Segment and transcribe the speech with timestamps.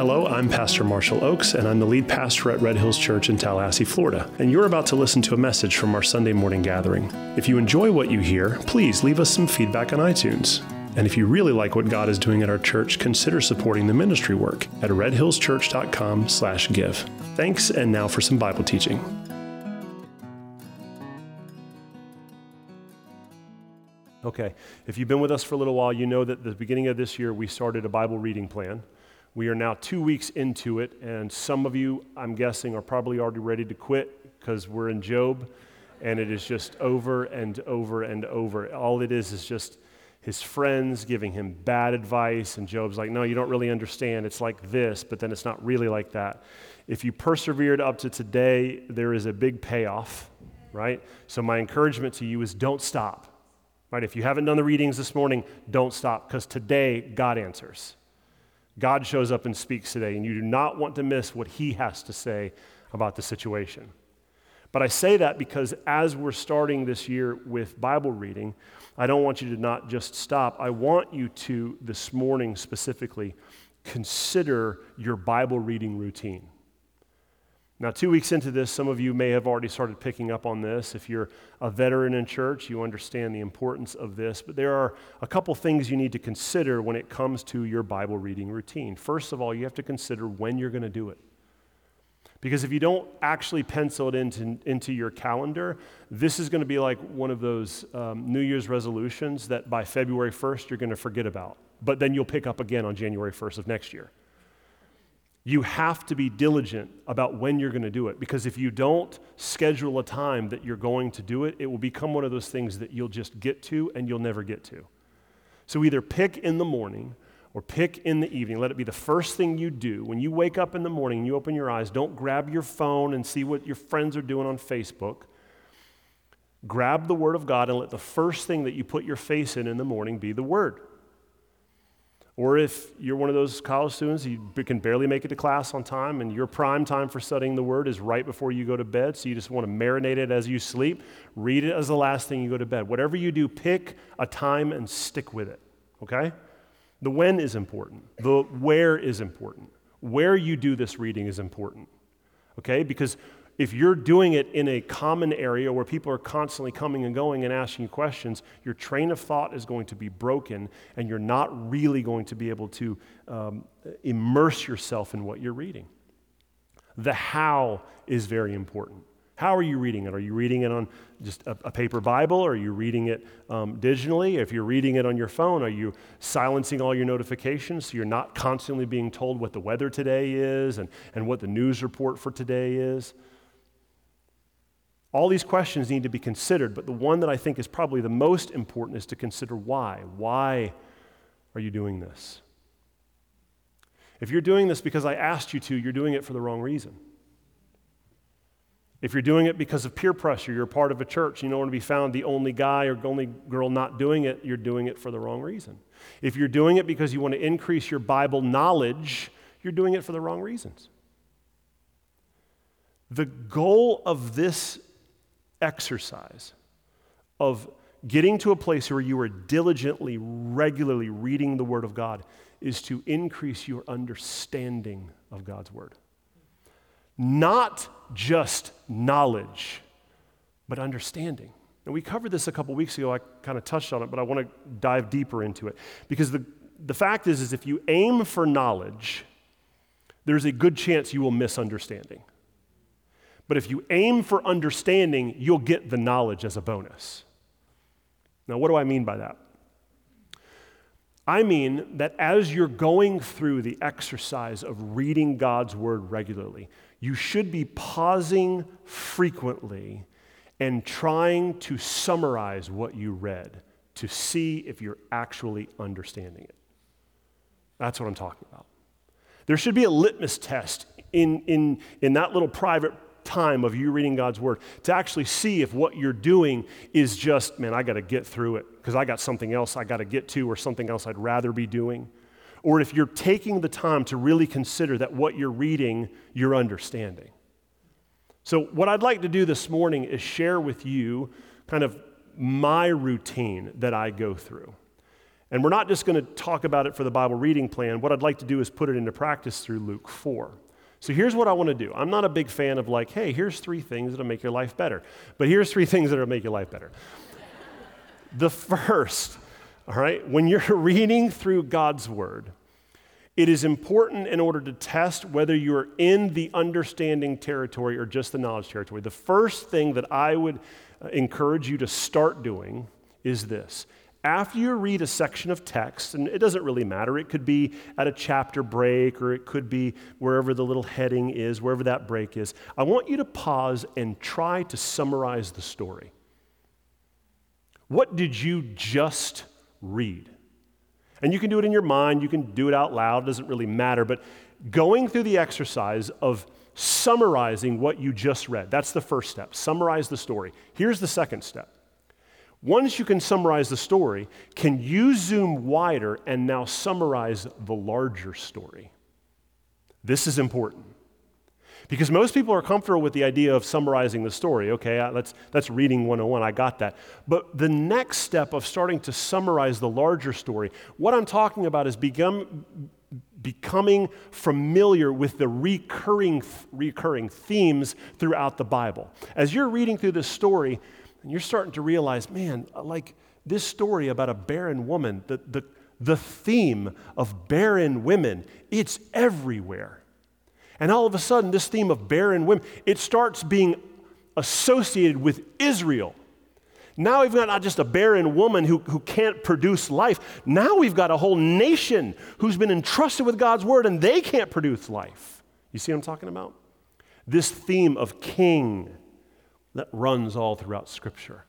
[0.00, 3.36] Hello, I'm Pastor Marshall Ochs, and I'm the lead pastor at Red Hills Church in
[3.36, 4.30] Tallahassee, Florida.
[4.38, 7.10] And you're about to listen to a message from our Sunday morning gathering.
[7.36, 10.62] If you enjoy what you hear, please leave us some feedback on iTunes.
[10.96, 13.92] And if you really like what God is doing at our church, consider supporting the
[13.92, 16.96] ministry work at redhillschurch.com/give.
[17.36, 18.98] Thanks, and now for some Bible teaching.
[24.24, 24.54] Okay,
[24.86, 26.86] if you've been with us for a little while, you know that at the beginning
[26.86, 28.82] of this year we started a Bible reading plan.
[29.36, 33.20] We are now two weeks into it, and some of you, I'm guessing, are probably
[33.20, 35.48] already ready to quit because we're in Job,
[36.00, 38.74] and it is just over and over and over.
[38.74, 39.78] All it is is just
[40.20, 44.26] his friends giving him bad advice, and Job's like, No, you don't really understand.
[44.26, 46.42] It's like this, but then it's not really like that.
[46.88, 50.28] If you persevered up to today, there is a big payoff,
[50.72, 51.00] right?
[51.28, 53.28] So, my encouragement to you is don't stop,
[53.92, 54.02] right?
[54.02, 57.94] If you haven't done the readings this morning, don't stop because today God answers.
[58.78, 61.72] God shows up and speaks today, and you do not want to miss what He
[61.74, 62.52] has to say
[62.92, 63.90] about the situation.
[64.72, 68.54] But I say that because as we're starting this year with Bible reading,
[68.96, 70.56] I don't want you to not just stop.
[70.60, 73.34] I want you to, this morning specifically,
[73.84, 76.46] consider your Bible reading routine.
[77.82, 80.60] Now, two weeks into this, some of you may have already started picking up on
[80.60, 80.94] this.
[80.94, 81.30] If you're
[81.62, 84.42] a veteran in church, you understand the importance of this.
[84.42, 87.82] But there are a couple things you need to consider when it comes to your
[87.82, 88.96] Bible reading routine.
[88.96, 91.16] First of all, you have to consider when you're going to do it.
[92.42, 95.78] Because if you don't actually pencil it into, into your calendar,
[96.10, 99.84] this is going to be like one of those um, New Year's resolutions that by
[99.84, 101.56] February 1st you're going to forget about.
[101.80, 104.10] But then you'll pick up again on January 1st of next year.
[105.44, 108.70] You have to be diligent about when you're going to do it because if you
[108.70, 112.30] don't schedule a time that you're going to do it, it will become one of
[112.30, 114.86] those things that you'll just get to and you'll never get to.
[115.66, 117.14] So either pick in the morning
[117.54, 118.58] or pick in the evening.
[118.58, 120.04] Let it be the first thing you do.
[120.04, 122.62] When you wake up in the morning and you open your eyes, don't grab your
[122.62, 125.22] phone and see what your friends are doing on Facebook.
[126.66, 129.56] Grab the Word of God and let the first thing that you put your face
[129.56, 130.80] in in the morning be the Word.
[132.40, 135.74] Or if you're one of those college students, you can barely make it to class
[135.74, 138.78] on time, and your prime time for studying the Word is right before you go
[138.78, 141.02] to bed, so you just want to marinate it as you sleep,
[141.36, 142.88] read it as the last thing you go to bed.
[142.88, 145.60] Whatever you do, pick a time and stick with it,
[146.02, 146.32] okay?
[147.02, 149.68] The when is important, the where is important.
[150.00, 151.90] Where you do this reading is important,
[152.58, 152.82] okay?
[152.84, 153.18] Because
[153.60, 157.44] if you're doing it in a common area where people are constantly coming and going
[157.44, 160.66] and asking you questions, your train of thought is going to be broken
[160.96, 162.96] and you're not really going to be able to
[163.28, 163.64] um,
[164.02, 165.86] immerse yourself in what you're reading.
[166.96, 169.02] The how is very important.
[169.34, 170.14] How are you reading it?
[170.14, 170.88] Are you reading it on
[171.20, 172.40] just a, a paper Bible?
[172.40, 174.38] Are you reading it um, digitally?
[174.38, 178.06] If you're reading it on your phone, are you silencing all your notifications so you're
[178.06, 182.18] not constantly being told what the weather today is and, and what the news report
[182.18, 183.12] for today is?
[185.12, 188.00] All these questions need to be considered, but the one that I think is probably
[188.00, 190.02] the most important is to consider why.
[190.16, 190.72] Why
[191.54, 192.42] are you doing this?
[194.20, 196.60] If you're doing this because I asked you to, you're doing it for the wrong
[196.60, 196.94] reason.
[199.02, 201.58] If you're doing it because of peer pressure, you're part of a church, you don't
[201.58, 204.88] want to be found the only guy or only girl not doing it, you're doing
[204.88, 205.78] it for the wrong reason.
[206.20, 209.30] If you're doing it because you want to increase your Bible knowledge,
[209.62, 210.90] you're doing it for the wrong reasons.
[213.10, 214.78] The goal of this
[215.60, 216.54] exercise
[217.38, 217.68] of
[218.06, 222.22] getting to a place where you are diligently, regularly reading the Word of God
[222.60, 225.94] is to increase your understanding of God's Word.
[227.16, 229.82] Not just knowledge,
[230.68, 231.52] but understanding.
[231.84, 233.12] And we covered this a couple weeks ago.
[233.12, 235.76] I kind of touched on it, but I want to dive deeper into it.
[236.08, 236.44] Because the,
[236.86, 239.24] the fact is, is if you aim for knowledge,
[240.24, 242.22] there's a good chance you will miss understanding.
[243.50, 247.24] But if you aim for understanding, you'll get the knowledge as a bonus.
[248.46, 249.38] Now, what do I mean by that?
[251.26, 256.68] I mean that as you're going through the exercise of reading God's word regularly,
[257.00, 260.06] you should be pausing frequently
[260.60, 263.62] and trying to summarize what you read
[263.96, 266.54] to see if you're actually understanding it.
[267.78, 268.66] That's what I'm talking about.
[269.46, 272.92] There should be a litmus test in, in, in that little private
[273.30, 277.60] time of you reading God's word to actually see if what you're doing is just,
[277.60, 280.04] man, I got to get through it because I got something else I got to
[280.04, 282.08] get to or something else I'd rather be doing.
[282.64, 287.30] Or if you're taking the time to really consider that what you're reading, you're understanding.
[288.42, 291.30] So, what I'd like to do this morning is share with you
[291.68, 291.96] kind of
[292.36, 294.74] my routine that I go through.
[295.52, 298.00] And we're not just going to talk about it for the Bible reading plan.
[298.00, 300.52] What I'd like to do is put it into practice through Luke 4.
[301.00, 301.92] So here's what I want to do.
[301.94, 304.76] I'm not a big fan of like, hey, here's three things that'll make your life
[304.76, 305.02] better.
[305.38, 306.92] But here's three things that'll make your life better.
[308.36, 309.38] the first,
[309.88, 312.52] all right, when you're reading through God's word,
[313.34, 318.32] it is important in order to test whether you're in the understanding territory or just
[318.32, 319.00] the knowledge territory.
[319.00, 320.60] The first thing that I would
[321.02, 322.86] uh, encourage you to start doing
[323.24, 323.86] is this
[324.22, 327.72] after you read a section of text, and it doesn't really matter, it could be
[327.96, 332.06] at a chapter break or it could be wherever the little heading is, wherever that
[332.06, 336.12] break is, I want you to pause and try to summarize the story.
[337.88, 339.44] What did you just
[339.80, 340.28] read?
[341.22, 343.26] And you can do it in your mind, you can do it out loud, it
[343.26, 344.22] doesn't really matter, but
[344.70, 349.54] going through the exercise of summarizing what you just read, that's the first step.
[349.54, 350.52] Summarize the story.
[350.74, 351.72] Here's the second step
[352.62, 358.34] once you can summarize the story, can you zoom wider and now summarize the larger
[358.34, 358.90] story?
[360.04, 360.84] This is important.
[361.88, 364.70] Because most people are comfortable with the idea of summarizing the story.
[364.72, 366.96] Okay, that's, that's reading 101, I got that.
[367.26, 371.86] But the next step of starting to summarize the larger story, what I'm talking about
[371.86, 372.64] is become,
[373.42, 379.10] becoming familiar with the recurring, recurring themes throughout the Bible.
[379.34, 380.78] As you're reading through this story,
[381.22, 383.14] and you're starting to realize, man, like
[383.44, 385.64] this story about a barren woman, the, the,
[386.00, 390.02] the theme of barren women, it's everywhere.
[390.78, 393.76] And all of a sudden, this theme of barren women, it starts being
[394.36, 396.14] associated with Israel.
[396.96, 400.42] Now we've got not just a barren woman who, who can't produce life.
[400.44, 404.50] Now we've got a whole nation who's been entrusted with God's word and they can't
[404.50, 405.42] produce life.
[405.72, 406.54] You see what I'm talking about?
[407.26, 408.90] This theme of king
[409.74, 411.44] that runs all throughout Scripture.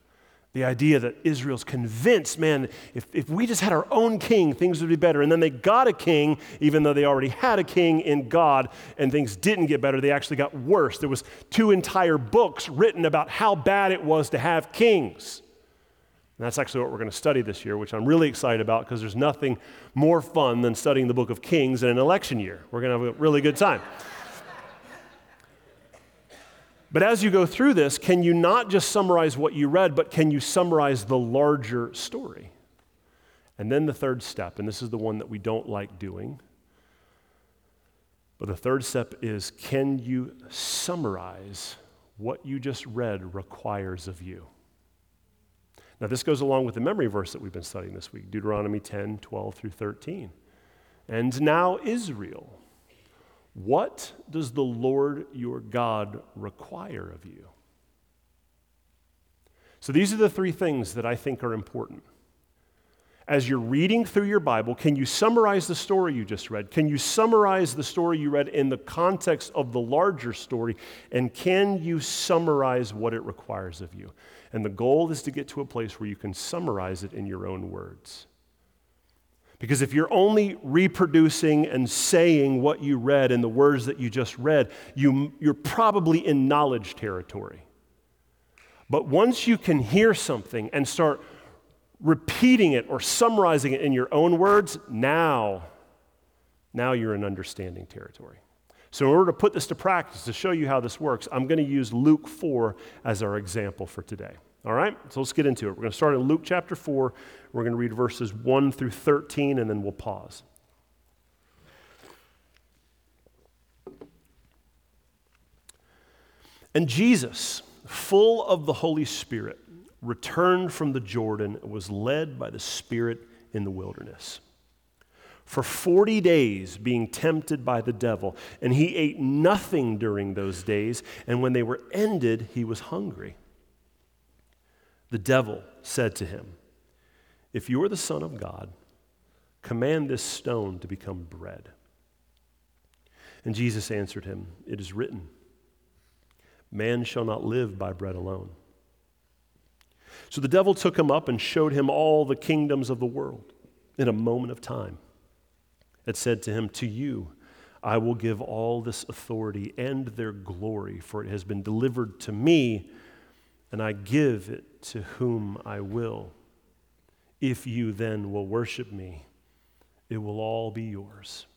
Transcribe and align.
The 0.53 0.65
idea 0.65 0.99
that 0.99 1.15
Israel's 1.23 1.63
convinced, 1.63 2.37
man, 2.37 2.67
if, 2.93 3.05
if 3.13 3.29
we 3.29 3.47
just 3.47 3.61
had 3.61 3.71
our 3.71 3.87
own 3.89 4.19
king, 4.19 4.53
things 4.53 4.81
would 4.81 4.89
be 4.89 4.97
better. 4.97 5.21
And 5.21 5.31
then 5.31 5.39
they 5.39 5.49
got 5.49 5.87
a 5.87 5.93
king, 5.93 6.37
even 6.59 6.83
though 6.83 6.91
they 6.91 7.05
already 7.05 7.29
had 7.29 7.57
a 7.57 7.63
king 7.63 8.01
in 8.01 8.27
God, 8.27 8.67
and 8.97 9.13
things 9.13 9.37
didn't 9.37 9.67
get 9.67 9.79
better. 9.79 10.01
They 10.01 10.11
actually 10.11 10.35
got 10.35 10.53
worse. 10.53 10.97
There 10.97 11.07
was 11.07 11.23
two 11.51 11.71
entire 11.71 12.17
books 12.17 12.67
written 12.67 13.05
about 13.05 13.29
how 13.29 13.55
bad 13.55 13.93
it 13.93 14.03
was 14.03 14.29
to 14.31 14.37
have 14.37 14.73
kings. 14.73 15.41
And 16.37 16.45
that's 16.45 16.57
actually 16.57 16.81
what 16.81 16.91
we're 16.91 16.97
going 16.97 17.09
to 17.09 17.15
study 17.15 17.41
this 17.41 17.63
year, 17.63 17.77
which 17.77 17.93
I'm 17.93 18.03
really 18.03 18.27
excited 18.27 18.59
about 18.59 18.85
because 18.85 18.99
there's 18.99 19.15
nothing 19.15 19.57
more 19.93 20.21
fun 20.21 20.61
than 20.61 20.75
studying 20.75 21.07
the 21.07 21.13
book 21.13 21.29
of 21.29 21.41
Kings 21.41 21.83
in 21.83 21.89
an 21.89 21.97
election 21.97 22.39
year. 22.39 22.65
We're 22.71 22.81
going 22.81 22.99
to 22.99 23.05
have 23.05 23.15
a 23.15 23.19
really 23.19 23.41
good 23.41 23.55
time. 23.55 23.81
But 26.91 27.03
as 27.03 27.23
you 27.23 27.31
go 27.31 27.45
through 27.45 27.75
this, 27.75 27.97
can 27.97 28.21
you 28.21 28.33
not 28.33 28.69
just 28.69 28.91
summarize 28.91 29.37
what 29.37 29.53
you 29.53 29.69
read, 29.69 29.95
but 29.95 30.11
can 30.11 30.29
you 30.29 30.41
summarize 30.41 31.05
the 31.05 31.17
larger 31.17 31.93
story? 31.93 32.51
And 33.57 33.71
then 33.71 33.85
the 33.85 33.93
third 33.93 34.21
step, 34.21 34.59
and 34.59 34.67
this 34.67 34.81
is 34.81 34.89
the 34.89 34.97
one 34.97 35.19
that 35.19 35.29
we 35.29 35.37
don't 35.37 35.69
like 35.69 35.99
doing, 35.99 36.41
but 38.39 38.49
the 38.49 38.57
third 38.57 38.83
step 38.83 39.13
is 39.21 39.51
can 39.51 39.99
you 39.99 40.35
summarize 40.49 41.75
what 42.17 42.45
you 42.45 42.59
just 42.59 42.85
read 42.87 43.35
requires 43.35 44.07
of 44.07 44.21
you? 44.21 44.47
Now, 46.01 46.07
this 46.07 46.23
goes 46.23 46.41
along 46.41 46.65
with 46.65 46.73
the 46.73 46.81
memory 46.81 47.05
verse 47.05 47.31
that 47.33 47.41
we've 47.41 47.51
been 47.51 47.61
studying 47.61 47.93
this 47.93 48.11
week 48.11 48.31
Deuteronomy 48.31 48.79
10 48.79 49.19
12 49.19 49.53
through 49.53 49.69
13. 49.69 50.31
And 51.07 51.39
now, 51.41 51.77
Israel 51.83 52.60
what 53.53 54.13
does 54.29 54.51
the 54.51 54.63
Lord 54.63 55.25
your 55.33 55.59
God 55.59 56.21
require 56.35 57.09
of 57.09 57.25
you? 57.25 57.47
So, 59.79 59.91
these 59.91 60.13
are 60.13 60.17
the 60.17 60.29
three 60.29 60.51
things 60.51 60.93
that 60.93 61.05
I 61.05 61.15
think 61.15 61.43
are 61.43 61.53
important. 61.53 62.03
As 63.27 63.47
you're 63.47 63.59
reading 63.59 64.03
through 64.03 64.25
your 64.25 64.39
Bible, 64.39 64.75
can 64.75 64.95
you 64.95 65.05
summarize 65.05 65.67
the 65.67 65.75
story 65.75 66.13
you 66.13 66.25
just 66.25 66.49
read? 66.49 66.69
Can 66.69 66.87
you 66.87 66.97
summarize 66.97 67.73
the 67.73 67.83
story 67.83 68.17
you 68.17 68.29
read 68.29 68.49
in 68.49 68.69
the 68.69 68.77
context 68.77 69.51
of 69.55 69.71
the 69.71 69.79
larger 69.79 70.33
story? 70.33 70.75
And 71.11 71.33
can 71.33 71.81
you 71.81 71.99
summarize 71.99 72.93
what 72.93 73.13
it 73.13 73.21
requires 73.21 73.81
of 73.81 73.93
you? 73.93 74.11
And 74.53 74.65
the 74.65 74.69
goal 74.69 75.11
is 75.11 75.21
to 75.23 75.31
get 75.31 75.47
to 75.49 75.61
a 75.61 75.65
place 75.65 75.99
where 75.99 76.09
you 76.09 76.15
can 76.15 76.33
summarize 76.33 77.03
it 77.03 77.13
in 77.13 77.25
your 77.25 77.47
own 77.47 77.71
words. 77.71 78.27
Because 79.61 79.83
if 79.83 79.93
you're 79.93 80.11
only 80.11 80.57
reproducing 80.63 81.67
and 81.67 81.87
saying 81.87 82.63
what 82.63 82.81
you 82.81 82.97
read 82.97 83.31
in 83.31 83.41
the 83.41 83.47
words 83.47 83.85
that 83.85 83.99
you 83.99 84.09
just 84.09 84.35
read, 84.39 84.71
you, 84.95 85.33
you're 85.39 85.53
probably 85.53 86.25
in 86.25 86.47
knowledge 86.47 86.95
territory. 86.95 87.63
But 88.89 89.05
once 89.05 89.45
you 89.45 89.59
can 89.59 89.77
hear 89.77 90.15
something 90.15 90.71
and 90.73 90.87
start 90.87 91.21
repeating 91.99 92.71
it 92.71 92.87
or 92.89 92.99
summarizing 92.99 93.73
it 93.73 93.81
in 93.81 93.93
your 93.93 94.11
own 94.11 94.39
words, 94.39 94.79
now, 94.89 95.65
now 96.73 96.93
you're 96.93 97.13
in 97.13 97.23
understanding 97.23 97.85
territory. 97.85 98.39
So, 98.89 99.05
in 99.05 99.11
order 99.11 99.31
to 99.31 99.37
put 99.37 99.53
this 99.53 99.67
to 99.67 99.75
practice, 99.75 100.25
to 100.25 100.33
show 100.33 100.51
you 100.51 100.67
how 100.67 100.79
this 100.79 100.99
works, 100.99 101.27
I'm 101.31 101.45
going 101.45 101.63
to 101.63 101.71
use 101.71 101.93
Luke 101.93 102.27
4 102.27 102.75
as 103.05 103.21
our 103.21 103.37
example 103.37 103.85
for 103.85 104.01
today. 104.01 104.33
All 104.65 104.73
right? 104.73 104.97
So 105.09 105.21
let's 105.21 105.33
get 105.33 105.45
into 105.45 105.67
it. 105.67 105.71
We're 105.71 105.83
going 105.83 105.91
to 105.91 105.97
start 105.97 106.13
in 106.13 106.21
Luke 106.21 106.41
chapter 106.43 106.75
4. 106.75 107.13
We're 107.51 107.63
going 107.63 107.73
to 107.73 107.77
read 107.77 107.93
verses 107.93 108.33
1 108.33 108.71
through 108.71 108.91
13, 108.91 109.59
and 109.59 109.69
then 109.69 109.81
we'll 109.81 109.91
pause. 109.91 110.43
And 116.73 116.87
Jesus, 116.87 117.63
full 117.85 118.45
of 118.45 118.65
the 118.65 118.73
Holy 118.73 119.03
Spirit, 119.05 119.59
returned 120.01 120.71
from 120.71 120.93
the 120.93 120.99
Jordan 120.99 121.57
and 121.61 121.71
was 121.71 121.89
led 121.89 122.39
by 122.39 122.49
the 122.49 122.59
Spirit 122.59 123.27
in 123.53 123.63
the 123.63 123.71
wilderness. 123.71 124.39
For 125.43 125.63
40 125.63 126.21
days, 126.21 126.77
being 126.77 127.09
tempted 127.09 127.65
by 127.65 127.81
the 127.81 127.91
devil, 127.91 128.37
and 128.61 128.73
he 128.73 128.95
ate 128.95 129.19
nothing 129.19 129.97
during 129.97 130.33
those 130.33 130.63
days, 130.63 131.03
and 131.27 131.41
when 131.41 131.51
they 131.51 131.63
were 131.63 131.81
ended, 131.91 132.47
he 132.53 132.63
was 132.63 132.79
hungry. 132.79 133.35
The 135.11 135.19
devil 135.19 135.61
said 135.83 136.15
to 136.15 136.25
him, 136.25 136.53
If 137.53 137.69
you 137.69 137.83
are 137.83 137.89
the 137.89 137.97
Son 137.97 138.23
of 138.23 138.39
God, 138.39 138.69
command 139.61 140.09
this 140.09 140.23
stone 140.23 140.79
to 140.79 140.87
become 140.87 141.27
bread. 141.29 141.69
And 143.43 143.53
Jesus 143.53 143.91
answered 143.91 144.25
him, 144.25 144.47
It 144.65 144.79
is 144.79 144.93
written, 144.93 145.27
Man 146.71 147.03
shall 147.03 147.25
not 147.25 147.43
live 147.43 147.77
by 147.77 147.91
bread 147.91 148.15
alone. 148.15 148.49
So 150.29 150.39
the 150.39 150.47
devil 150.47 150.73
took 150.73 150.97
him 150.97 151.11
up 151.11 151.27
and 151.27 151.39
showed 151.39 151.73
him 151.73 151.89
all 151.89 152.25
the 152.25 152.35
kingdoms 152.35 152.89
of 152.89 152.99
the 152.99 153.05
world 153.05 153.53
in 153.97 154.07
a 154.07 154.13
moment 154.13 154.51
of 154.51 154.61
time. 154.61 154.97
It 156.05 156.15
said 156.15 156.41
to 156.43 156.53
him, 156.53 156.69
To 156.69 156.87
you 156.87 157.33
I 157.83 157.97
will 157.97 158.15
give 158.15 158.39
all 158.39 158.81
this 158.81 159.05
authority 159.09 159.73
and 159.77 160.07
their 160.07 160.31
glory, 160.31 160.99
for 160.99 161.23
it 161.23 161.29
has 161.29 161.43
been 161.43 161.63
delivered 161.63 162.19
to 162.21 162.31
me 162.31 162.89
and 163.71 163.81
I 163.81 163.93
give 163.93 164.49
it 164.49 164.81
to 164.83 165.01
whom 165.01 165.61
I 165.65 165.79
will. 165.79 166.31
If 167.39 167.65
you 167.65 167.91
then 167.91 168.31
will 168.31 168.45
worship 168.45 168.91
me, 168.91 169.25
it 170.09 170.17
will 170.17 170.39
all 170.39 170.71
be 170.71 170.83
yours. 170.83 171.47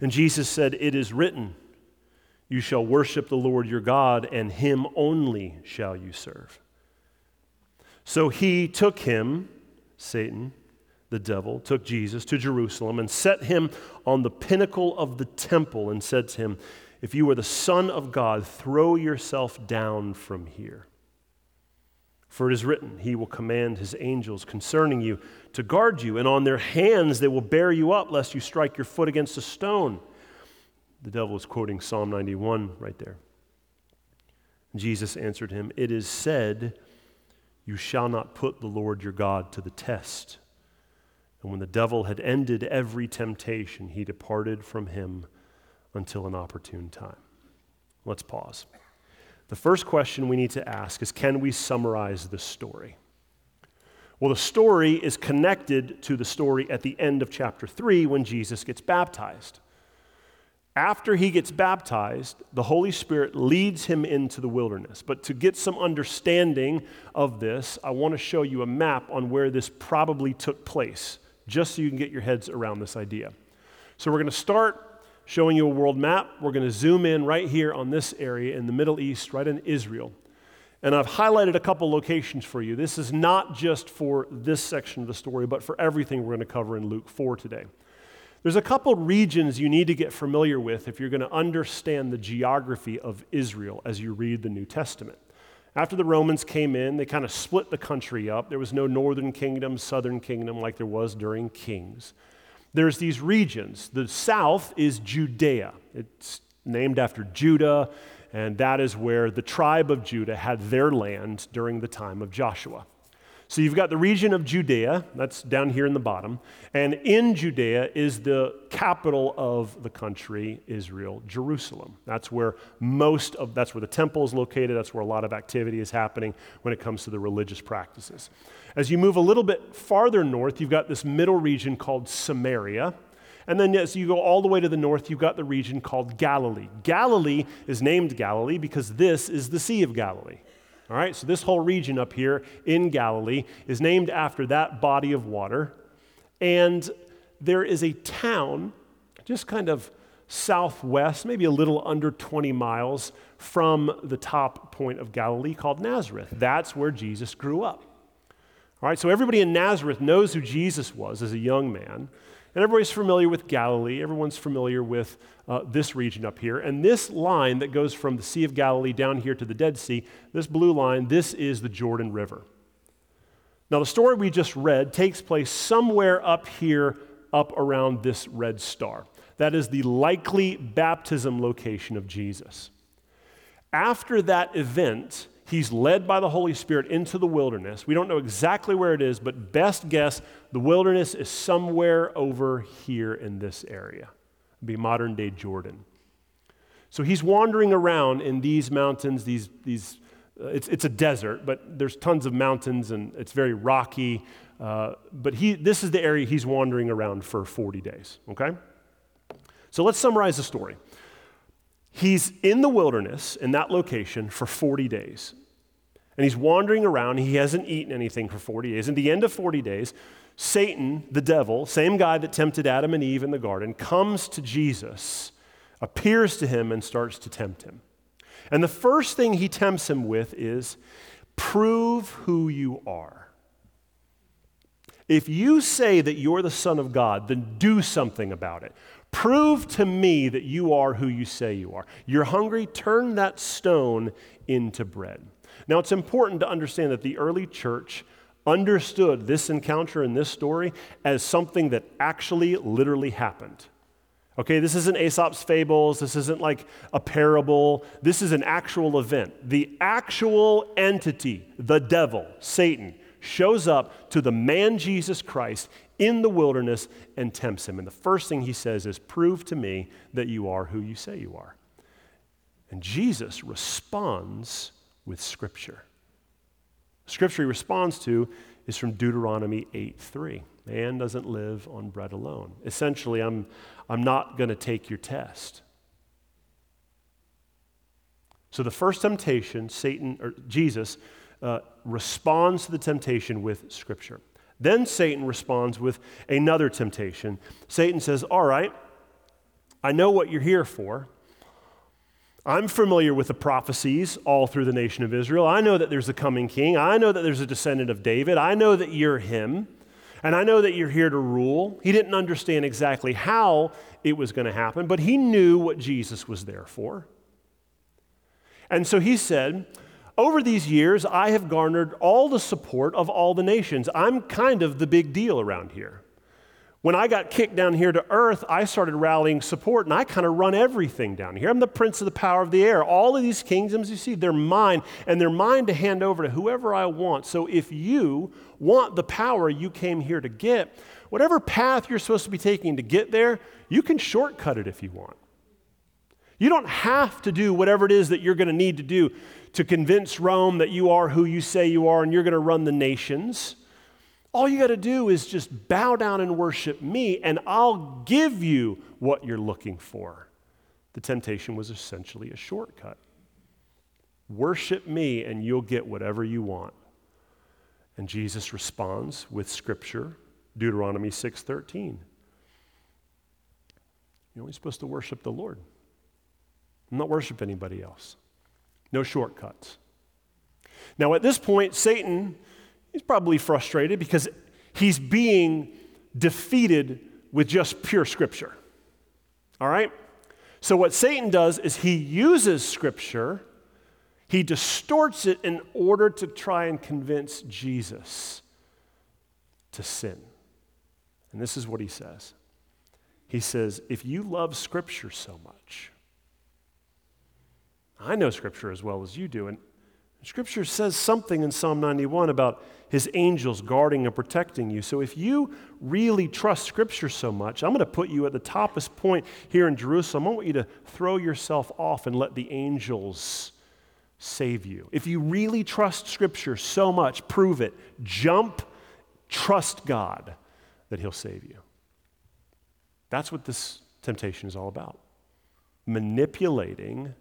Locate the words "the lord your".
3.28-3.80, 38.60-39.12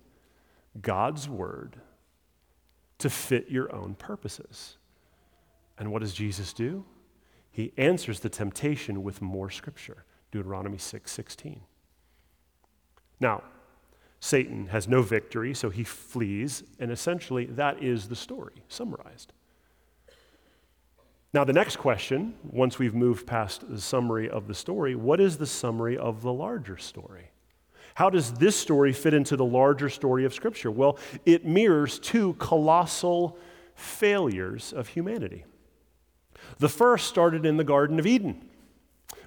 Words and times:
God's 0.82 1.30
Word 1.30 1.78
to 3.00 3.10
fit 3.10 3.50
your 3.50 3.74
own 3.74 3.96
purposes. 3.96 4.78
And 5.80 5.92
what 5.92 6.02
does 6.02 6.14
Jesus 6.14 6.54
do? 6.54 6.86
He 7.50 7.74
answers 7.78 8.20
the 8.20 8.30
temptation 8.30 9.02
with 9.02 9.22
more 9.22 9.50
scripture. 9.50 10.06
Deuteronomy 10.32 10.78
6 10.78 11.12
16. 11.12 11.62
Now, 13.20 13.44
Satan 14.20 14.68
has 14.68 14.88
no 14.88 15.02
victory, 15.02 15.54
so 15.54 15.70
he 15.70 15.84
flees, 15.84 16.64
and 16.80 16.92
essentially 16.92 17.46
that 17.46 17.82
is 17.82 18.10
the 18.10 18.16
story 18.16 18.64
summarized. 18.68 19.34
Now, 21.32 21.44
the 21.44 21.54
next 21.54 21.78
question, 21.78 22.34
once 22.44 22.80
we've 22.80 22.96
moved 22.96 23.28
past 23.28 23.64
the 23.70 23.80
summary 23.80 24.30
of 24.30 24.48
the 24.48 24.56
story, 24.56 24.96
what 24.96 25.20
is 25.20 25.38
the 25.38 25.46
summary 25.46 25.98
of 25.98 26.22
the 26.22 26.34
larger 26.34 26.78
story? 26.78 27.32
How 27.94 28.10
does 28.10 28.34
this 28.34 28.56
story 28.56 28.94
fit 28.94 29.14
into 29.14 29.36
the 29.36 29.46
larger 29.46 29.90
story 29.90 30.26
of 30.26 30.34
Scripture? 30.34 30.72
Well, 30.72 30.98
it 31.26 31.46
mirrors 31.46 32.00
two 32.00 32.34
colossal 32.34 33.38
failures 33.76 34.74
of 34.74 34.88
humanity. 34.88 35.46
The 36.58 36.70
first 36.70 37.08
started 37.08 37.46
in 37.46 37.58
the 37.58 37.64
Garden 37.64 38.00
of 38.00 38.08
Eden 38.08 38.50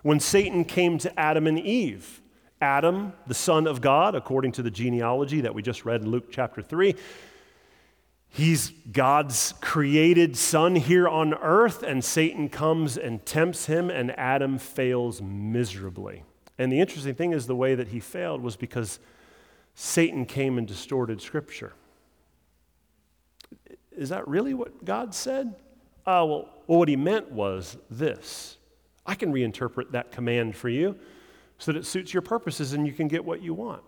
when 0.02 0.20
Satan 0.20 0.64
came 0.64 0.98
to 0.98 1.18
Adam 1.18 1.46
and 1.46 1.58
Eve. 1.58 2.20
Adam, 2.60 3.12
the 3.26 3.34
son 3.34 3.66
of 3.66 3.80
God, 3.80 4.14
according 4.14 4.52
to 4.52 4.62
the 4.62 4.70
genealogy 4.70 5.40
that 5.40 5.54
we 5.54 5.62
just 5.62 5.84
read 5.84 6.02
in 6.02 6.10
Luke 6.10 6.30
chapter 6.30 6.62
3, 6.62 6.94
he's 8.28 8.70
God's 8.92 9.54
created 9.60 10.36
son 10.36 10.76
here 10.76 11.08
on 11.08 11.34
earth, 11.34 11.82
and 11.82 12.04
Satan 12.04 12.48
comes 12.48 12.96
and 12.96 13.24
tempts 13.26 13.66
him, 13.66 13.90
and 13.90 14.16
Adam 14.18 14.58
fails 14.58 15.20
miserably. 15.20 16.22
And 16.56 16.70
the 16.70 16.78
interesting 16.78 17.16
thing 17.16 17.32
is, 17.32 17.48
the 17.48 17.56
way 17.56 17.74
that 17.74 17.88
he 17.88 17.98
failed 17.98 18.42
was 18.42 18.54
because 18.54 19.00
Satan 19.74 20.24
came 20.24 20.56
and 20.56 20.66
distorted 20.66 21.20
Scripture. 21.20 21.72
Is 23.90 24.10
that 24.10 24.26
really 24.28 24.54
what 24.54 24.84
God 24.84 25.14
said? 25.14 25.56
Oh, 26.06 26.26
well, 26.26 26.48
what 26.66 26.88
he 26.88 26.96
meant 26.96 27.30
was 27.30 27.76
this 27.90 28.56
I 29.04 29.14
can 29.14 29.32
reinterpret 29.32 29.92
that 29.92 30.12
command 30.12 30.56
for 30.56 30.68
you 30.68 30.96
so 31.58 31.72
that 31.72 31.78
it 31.78 31.86
suits 31.86 32.12
your 32.12 32.22
purposes 32.22 32.72
and 32.72 32.86
you 32.86 32.92
can 32.92 33.08
get 33.08 33.24
what 33.24 33.42
you 33.42 33.54
want. 33.54 33.82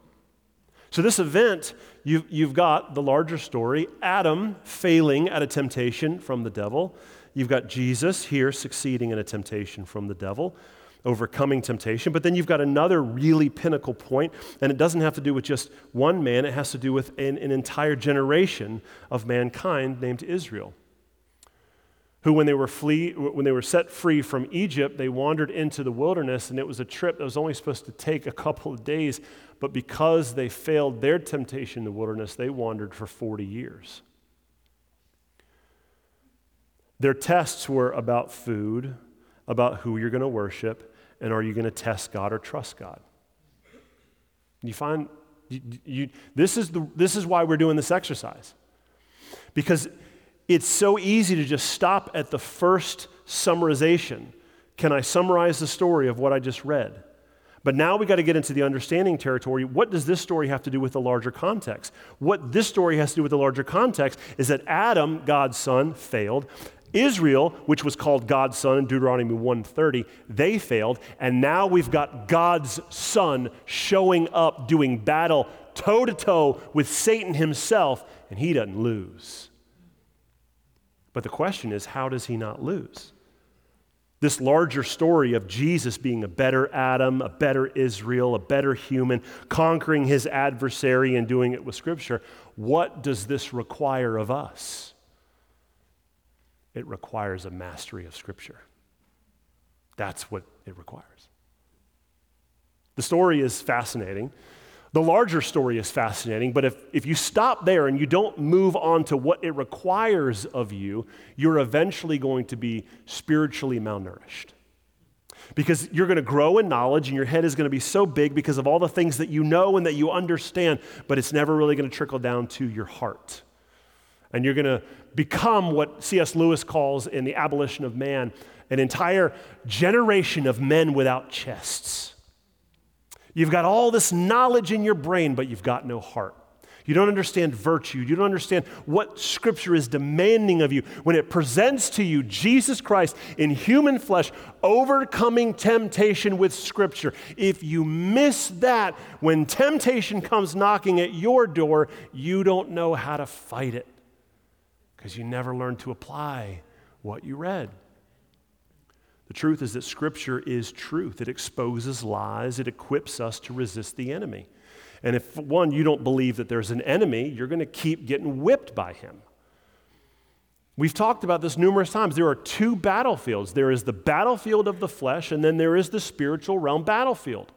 So, 0.91 1.03
this 1.03 1.19
event, 1.19 1.75
you've, 2.05 2.25
you've 2.31 2.55
got 2.55 2.95
the 2.95 3.03
larger 3.03 3.39
story 3.39 3.89
Adam 4.01 4.57
failing 4.63 5.29
at 5.29 5.43
a 5.43 5.47
temptation 5.47 6.21
from 6.21 6.45
the 6.45 6.51
devil. 6.51 6.95
You've 7.33 7.49
got 7.49 7.69
Jesus 7.69 8.25
here 8.25 8.53
succeeding 8.53 9.11
in 9.11 9.19
a 9.19 9.25
temptation 9.25 9.85
from 9.85 10.07
the 10.07 10.15
devil, 10.15 10.55
overcoming 11.05 11.63
temptation. 11.63 12.13
But 12.13 12.23
then 12.23 12.37
you've 12.37 12.47
got 12.47 12.61
another 12.61 13.03
really 13.03 13.49
pinnacle 13.49 13.93
point, 13.93 14.33
and 14.61 14.71
it 14.71 14.79
doesn't 14.79 15.01
have 15.01 15.15
to 15.15 15.21
do 15.21 15.35
with 15.35 15.43
just 15.43 15.73
one 15.91 16.23
man, 16.23 16.45
it 16.45 16.55
has 16.55 16.71
to 16.71 16.79
do 16.79 16.93
with 16.93 17.09
an, 17.19 17.39
an 17.39 17.51
entire 17.51 17.97
generation 17.97 18.81
of 19.11 19.27
mankind 19.27 20.01
named 20.01 20.23
Israel 20.23 20.75
who, 22.25 22.33
when 22.33 22.47
they, 22.47 22.55
were 22.55 22.67
flee, 22.67 23.13
when 23.13 23.45
they 23.45 23.53
were 23.53 23.63
set 23.63 23.91
free 23.91 24.23
from 24.23 24.49
Egypt, 24.51 24.97
they 24.97 25.11
wandered 25.11 25.51
into 25.51 25.85
the 25.85 25.93
wilderness, 25.93 26.49
and 26.49 26.59
it 26.59 26.67
was 26.67 26.81
a 26.81 26.85
trip 26.85 27.19
that 27.19 27.25
was 27.25 27.37
only 27.37 27.53
supposed 27.53 27.85
to 27.85 27.93
take 27.93 28.27
a 28.27 28.33
couple 28.33 28.73
of 28.73 28.83
days. 28.83 29.21
But 29.61 29.75
because 29.75 30.35
they 30.35 30.49
failed 30.49 31.03
their 31.03 31.19
temptation 31.19 31.81
in 31.81 31.85
the 31.85 31.93
wilderness, 31.93 32.35
they 32.35 32.49
wandered 32.49 32.95
for 32.95 33.07
40 33.07 33.45
years. 33.45 34.01
Their 36.99 37.13
tests 37.13 37.69
were 37.69 37.93
about 37.93 38.33
food, 38.33 38.97
about 39.47 39.81
who 39.81 39.99
you're 39.99 40.11
going 40.11 40.23
to 40.23 40.29
worship, 40.29 40.95
and 41.21 41.31
are 41.31 41.43
you 41.43 41.53
going 41.53 41.67
to 41.67 41.71
test 41.71 42.11
God 42.11 42.33
or 42.33 42.39
trust 42.39 42.79
God? 42.79 43.01
You 44.63 44.73
find 44.73 45.09
you, 45.51 45.61
you, 45.85 46.09
this, 46.35 46.57
is 46.57 46.71
the, 46.71 46.89
this 46.97 47.17
is 47.17 47.27
why 47.27 47.45
we're 47.45 47.59
doing 47.59 47.77
this 47.77 47.91
exercise. 47.91 48.55
Because 49.53 49.89
it's 50.49 50.67
so 50.67 50.99
easy 50.99 51.37
to 51.37 51.45
just 51.45 51.71
stop 51.71 52.11
at 52.15 52.31
the 52.31 52.39
first 52.39 53.09
summarization. 53.27 54.27
Can 54.77 54.93
I 54.93 55.01
summarize 55.01 55.59
the 55.59 55.67
story 55.67 56.09
of 56.09 56.19
what 56.19 56.33
I 56.33 56.39
just 56.39 56.65
read? 56.65 57.03
But 57.63 57.75
now 57.75 57.97
we 57.97 58.05
got 58.05 58.17
to 58.17 58.23
get 58.23 58.37
into 58.37 58.53
the 58.53 58.63
understanding 58.63 59.17
territory. 59.17 59.65
What 59.65 59.91
does 59.91 60.05
this 60.05 60.21
story 60.21 60.49
have 60.49 60.63
to 60.65 60.71
do 60.71 60.81
with 60.81 60.93
the 60.93 61.01
larger 61.01 61.31
context? 61.31 61.95
What 62.19 62.53
this 62.53 62.67
story 62.67 62.99
has 62.99 63.11
to 63.13 63.17
do 63.17 63.23
with 63.23 63.31
the 63.31 63.39
larger 63.39 63.65
context 63.65 64.19
is 64.37 64.49
that 64.49 64.61
Adam, 64.67 65.23
God's 65.25 65.57
son, 65.57 65.95
failed. 65.95 66.47
Israel, 66.93 67.51
which 67.67 67.83
was 67.83 67.97
called 67.97 68.29
God's 68.29 68.59
son 68.59 68.79
in 68.79 68.87
Deuteronomy 68.87 69.35
1:30, 69.35 70.05
they 70.29 70.59
failed, 70.59 71.01
and 71.19 71.41
now 71.41 71.67
we've 71.67 71.91
got 71.91 72.29
God's 72.29 72.81
son 72.89 73.51
showing 73.65 74.29
up 74.33 74.69
doing 74.69 74.99
battle 74.99 75.49
toe 75.75 76.05
to 76.05 76.15
toe 76.15 76.61
with 76.73 76.89
Satan 76.89 77.35
himself, 77.35 78.05
and 78.31 78.39
he 78.39 78.53
doesn't 78.53 78.79
lose. 78.79 79.51
But 81.15 81.23
the 81.23 81.31
question 81.31 81.73
is, 81.73 81.87
how 81.87 82.11
does 82.11 82.27
he 82.27 82.37
not 82.37 82.63
lose? 82.63 83.13
This 84.21 84.41
larger 84.41 84.83
story 84.83 85.35
of 85.35 85.47
Jesus 85.47 85.97
being 85.97 86.25
a 86.25 86.29
better 86.29 86.73
Adam, 86.75 87.23
a 87.23 87.29
better 87.29 87.69
Israel, 87.69 88.35
a 88.35 88.39
better 88.39 88.75
human, 88.75 89.23
conquering 89.49 90.05
his 90.07 90.27
adversary 90.27 91.15
and 91.17 91.29
doing 91.29 91.53
it 91.53 91.65
with 91.65 91.75
Scripture, 91.75 92.21
what 92.57 93.03
does 93.03 93.27
this 93.27 93.55
require 93.55 94.17
of 94.17 94.31
us? 94.31 94.95
It 96.75 96.87
requires 96.87 97.45
a 97.45 97.51
mastery 97.51 98.07
of 98.07 98.17
Scripture. 98.17 98.61
That's 99.97 100.31
what 100.31 100.43
it 100.67 100.77
requires. 100.77 101.29
The 102.97 103.03
story 103.03 103.41
is 103.41 103.61
fascinating. 103.61 104.33
The 104.95 105.03
larger 105.03 105.41
story 105.41 105.77
is 105.77 105.91
fascinating, 105.91 106.53
but 106.53 106.65
if, 106.65 106.77
if 106.93 107.05
you 107.05 107.17
stop 107.17 107.67
there 107.67 107.89
and 107.89 107.99
you 107.99 108.07
don't 108.07 108.39
move 108.39 108.77
on 108.77 109.03
to 109.07 109.17
what 109.17 109.43
it 109.43 109.51
requires 109.57 110.45
of 110.45 110.73
you, 110.73 111.05
you're 111.35 111.59
eventually 111.59 112.17
going 112.17 112.45
to 112.45 112.57
be 112.57 112.87
spiritually 113.05 113.81
malnourished. 113.81 114.51
Because 115.57 115.89
you're 115.91 116.07
going 116.07 116.15
to 116.15 116.23
grow 116.23 116.59
in 116.59 116.69
knowledge 116.69 117.09
and 117.09 117.17
your 117.17 117.25
head 117.25 117.45
is 117.45 117.57
going 117.57 117.65
to 117.65 117.71
be 117.71 117.81
so 117.81 118.07
big 118.07 118.37
because 118.37 118.57
of 118.57 118.69
all 118.69 118.79
the 118.79 118.89
things 118.89 119.17
that 119.17 119.29
you 119.29 119.43
know 119.43 119.77
and 119.77 119.85
that 119.85 119.95
you 119.95 120.13
understand, 120.13 120.79
but 121.09 121.19
it's 121.19 121.33
never 121.33 121.57
really 121.57 121.75
going 121.75 121.91
to 121.91 121.97
trickle 121.97 122.21
down 122.21 122.47
to 122.47 122.65
your 122.65 122.85
heart. 122.85 123.43
And 124.33 124.45
you're 124.45 124.55
going 124.55 124.65
to 124.65 124.81
become 125.17 125.73
what 125.73 126.05
C.S. 126.05 126.37
Lewis 126.37 126.63
calls 126.63 127.09
in 127.09 127.25
The 127.25 127.35
Abolition 127.35 127.85
of 127.85 127.97
Man 127.97 128.33
an 128.71 128.79
entire 128.79 129.33
generation 129.67 130.47
of 130.47 130.61
men 130.61 130.95
without 130.95 131.31
chests. 131.31 132.14
You've 133.35 133.51
got 133.51 133.65
all 133.65 133.91
this 133.91 134.13
knowledge 134.13 134.73
in 134.73 134.85
your 134.85 134.95
brain, 134.95 135.35
but 135.35 135.49
you've 135.49 135.63
got 135.63 135.87
no 135.87 136.01
heart. 136.01 136.37
You 136.87 136.93
don't 136.93 137.09
understand 137.09 137.55
virtue. 137.55 138.01
You 138.01 138.15
don't 138.15 138.27
understand 138.27 138.67
what 138.85 139.19
Scripture 139.19 139.75
is 139.75 139.89
demanding 139.89 140.61
of 140.61 140.71
you 140.71 140.83
when 141.03 141.17
it 141.17 141.31
presents 141.31 141.89
to 141.91 142.03
you 142.03 142.23
Jesus 142.23 142.83
Christ 142.83 143.17
in 143.39 143.51
human 143.51 143.99
flesh, 143.99 144.31
overcoming 144.63 145.55
temptation 145.55 146.37
with 146.37 146.53
Scripture. 146.53 147.15
If 147.39 147.63
you 147.63 147.85
miss 147.85 148.49
that, 148.61 148.95
when 149.21 149.47
temptation 149.47 150.21
comes 150.21 150.55
knocking 150.55 151.01
at 151.01 151.15
your 151.15 151.47
door, 151.47 151.89
you 152.13 152.45
don't 152.45 152.71
know 152.71 152.95
how 152.95 153.17
to 153.17 153.25
fight 153.25 153.75
it 153.75 153.87
because 154.97 155.17
you 155.17 155.25
never 155.25 155.57
learned 155.57 155.79
to 155.81 155.91
apply 155.91 156.61
what 157.01 157.25
you 157.25 157.37
read. 157.37 157.71
The 159.29 159.35
truth 159.35 159.63
is 159.63 159.73
that 159.73 159.83
Scripture 159.83 160.41
is 160.41 160.71
truth. 160.71 161.21
It 161.21 161.29
exposes 161.29 162.03
lies, 162.03 162.59
it 162.59 162.69
equips 162.69 163.21
us 163.21 163.41
to 163.41 163.53
resist 163.53 163.97
the 163.97 164.13
enemy. 164.13 164.47
And 165.03 165.15
if, 165.15 165.37
one, 165.37 165.71
you 165.71 165.85
don't 165.85 166.03
believe 166.03 166.37
that 166.37 166.49
there's 166.49 166.71
an 166.71 166.81
enemy, 166.83 167.29
you're 167.29 167.47
going 167.47 167.59
to 167.59 167.67
keep 167.67 168.07
getting 168.07 168.43
whipped 168.43 168.75
by 168.75 168.95
him. 168.95 169.23
We've 170.77 170.95
talked 170.95 171.23
about 171.23 171.41
this 171.41 171.57
numerous 171.57 171.91
times. 171.91 172.17
There 172.17 172.27
are 172.27 172.35
two 172.35 172.75
battlefields 172.75 173.53
there 173.53 173.71
is 173.71 173.85
the 173.85 173.93
battlefield 173.93 174.67
of 174.67 174.81
the 174.81 174.89
flesh, 174.89 175.31
and 175.31 175.45
then 175.45 175.57
there 175.57 175.77
is 175.77 175.91
the 175.91 176.01
spiritual 176.01 176.59
realm 176.59 176.85
battlefield. 176.85 177.53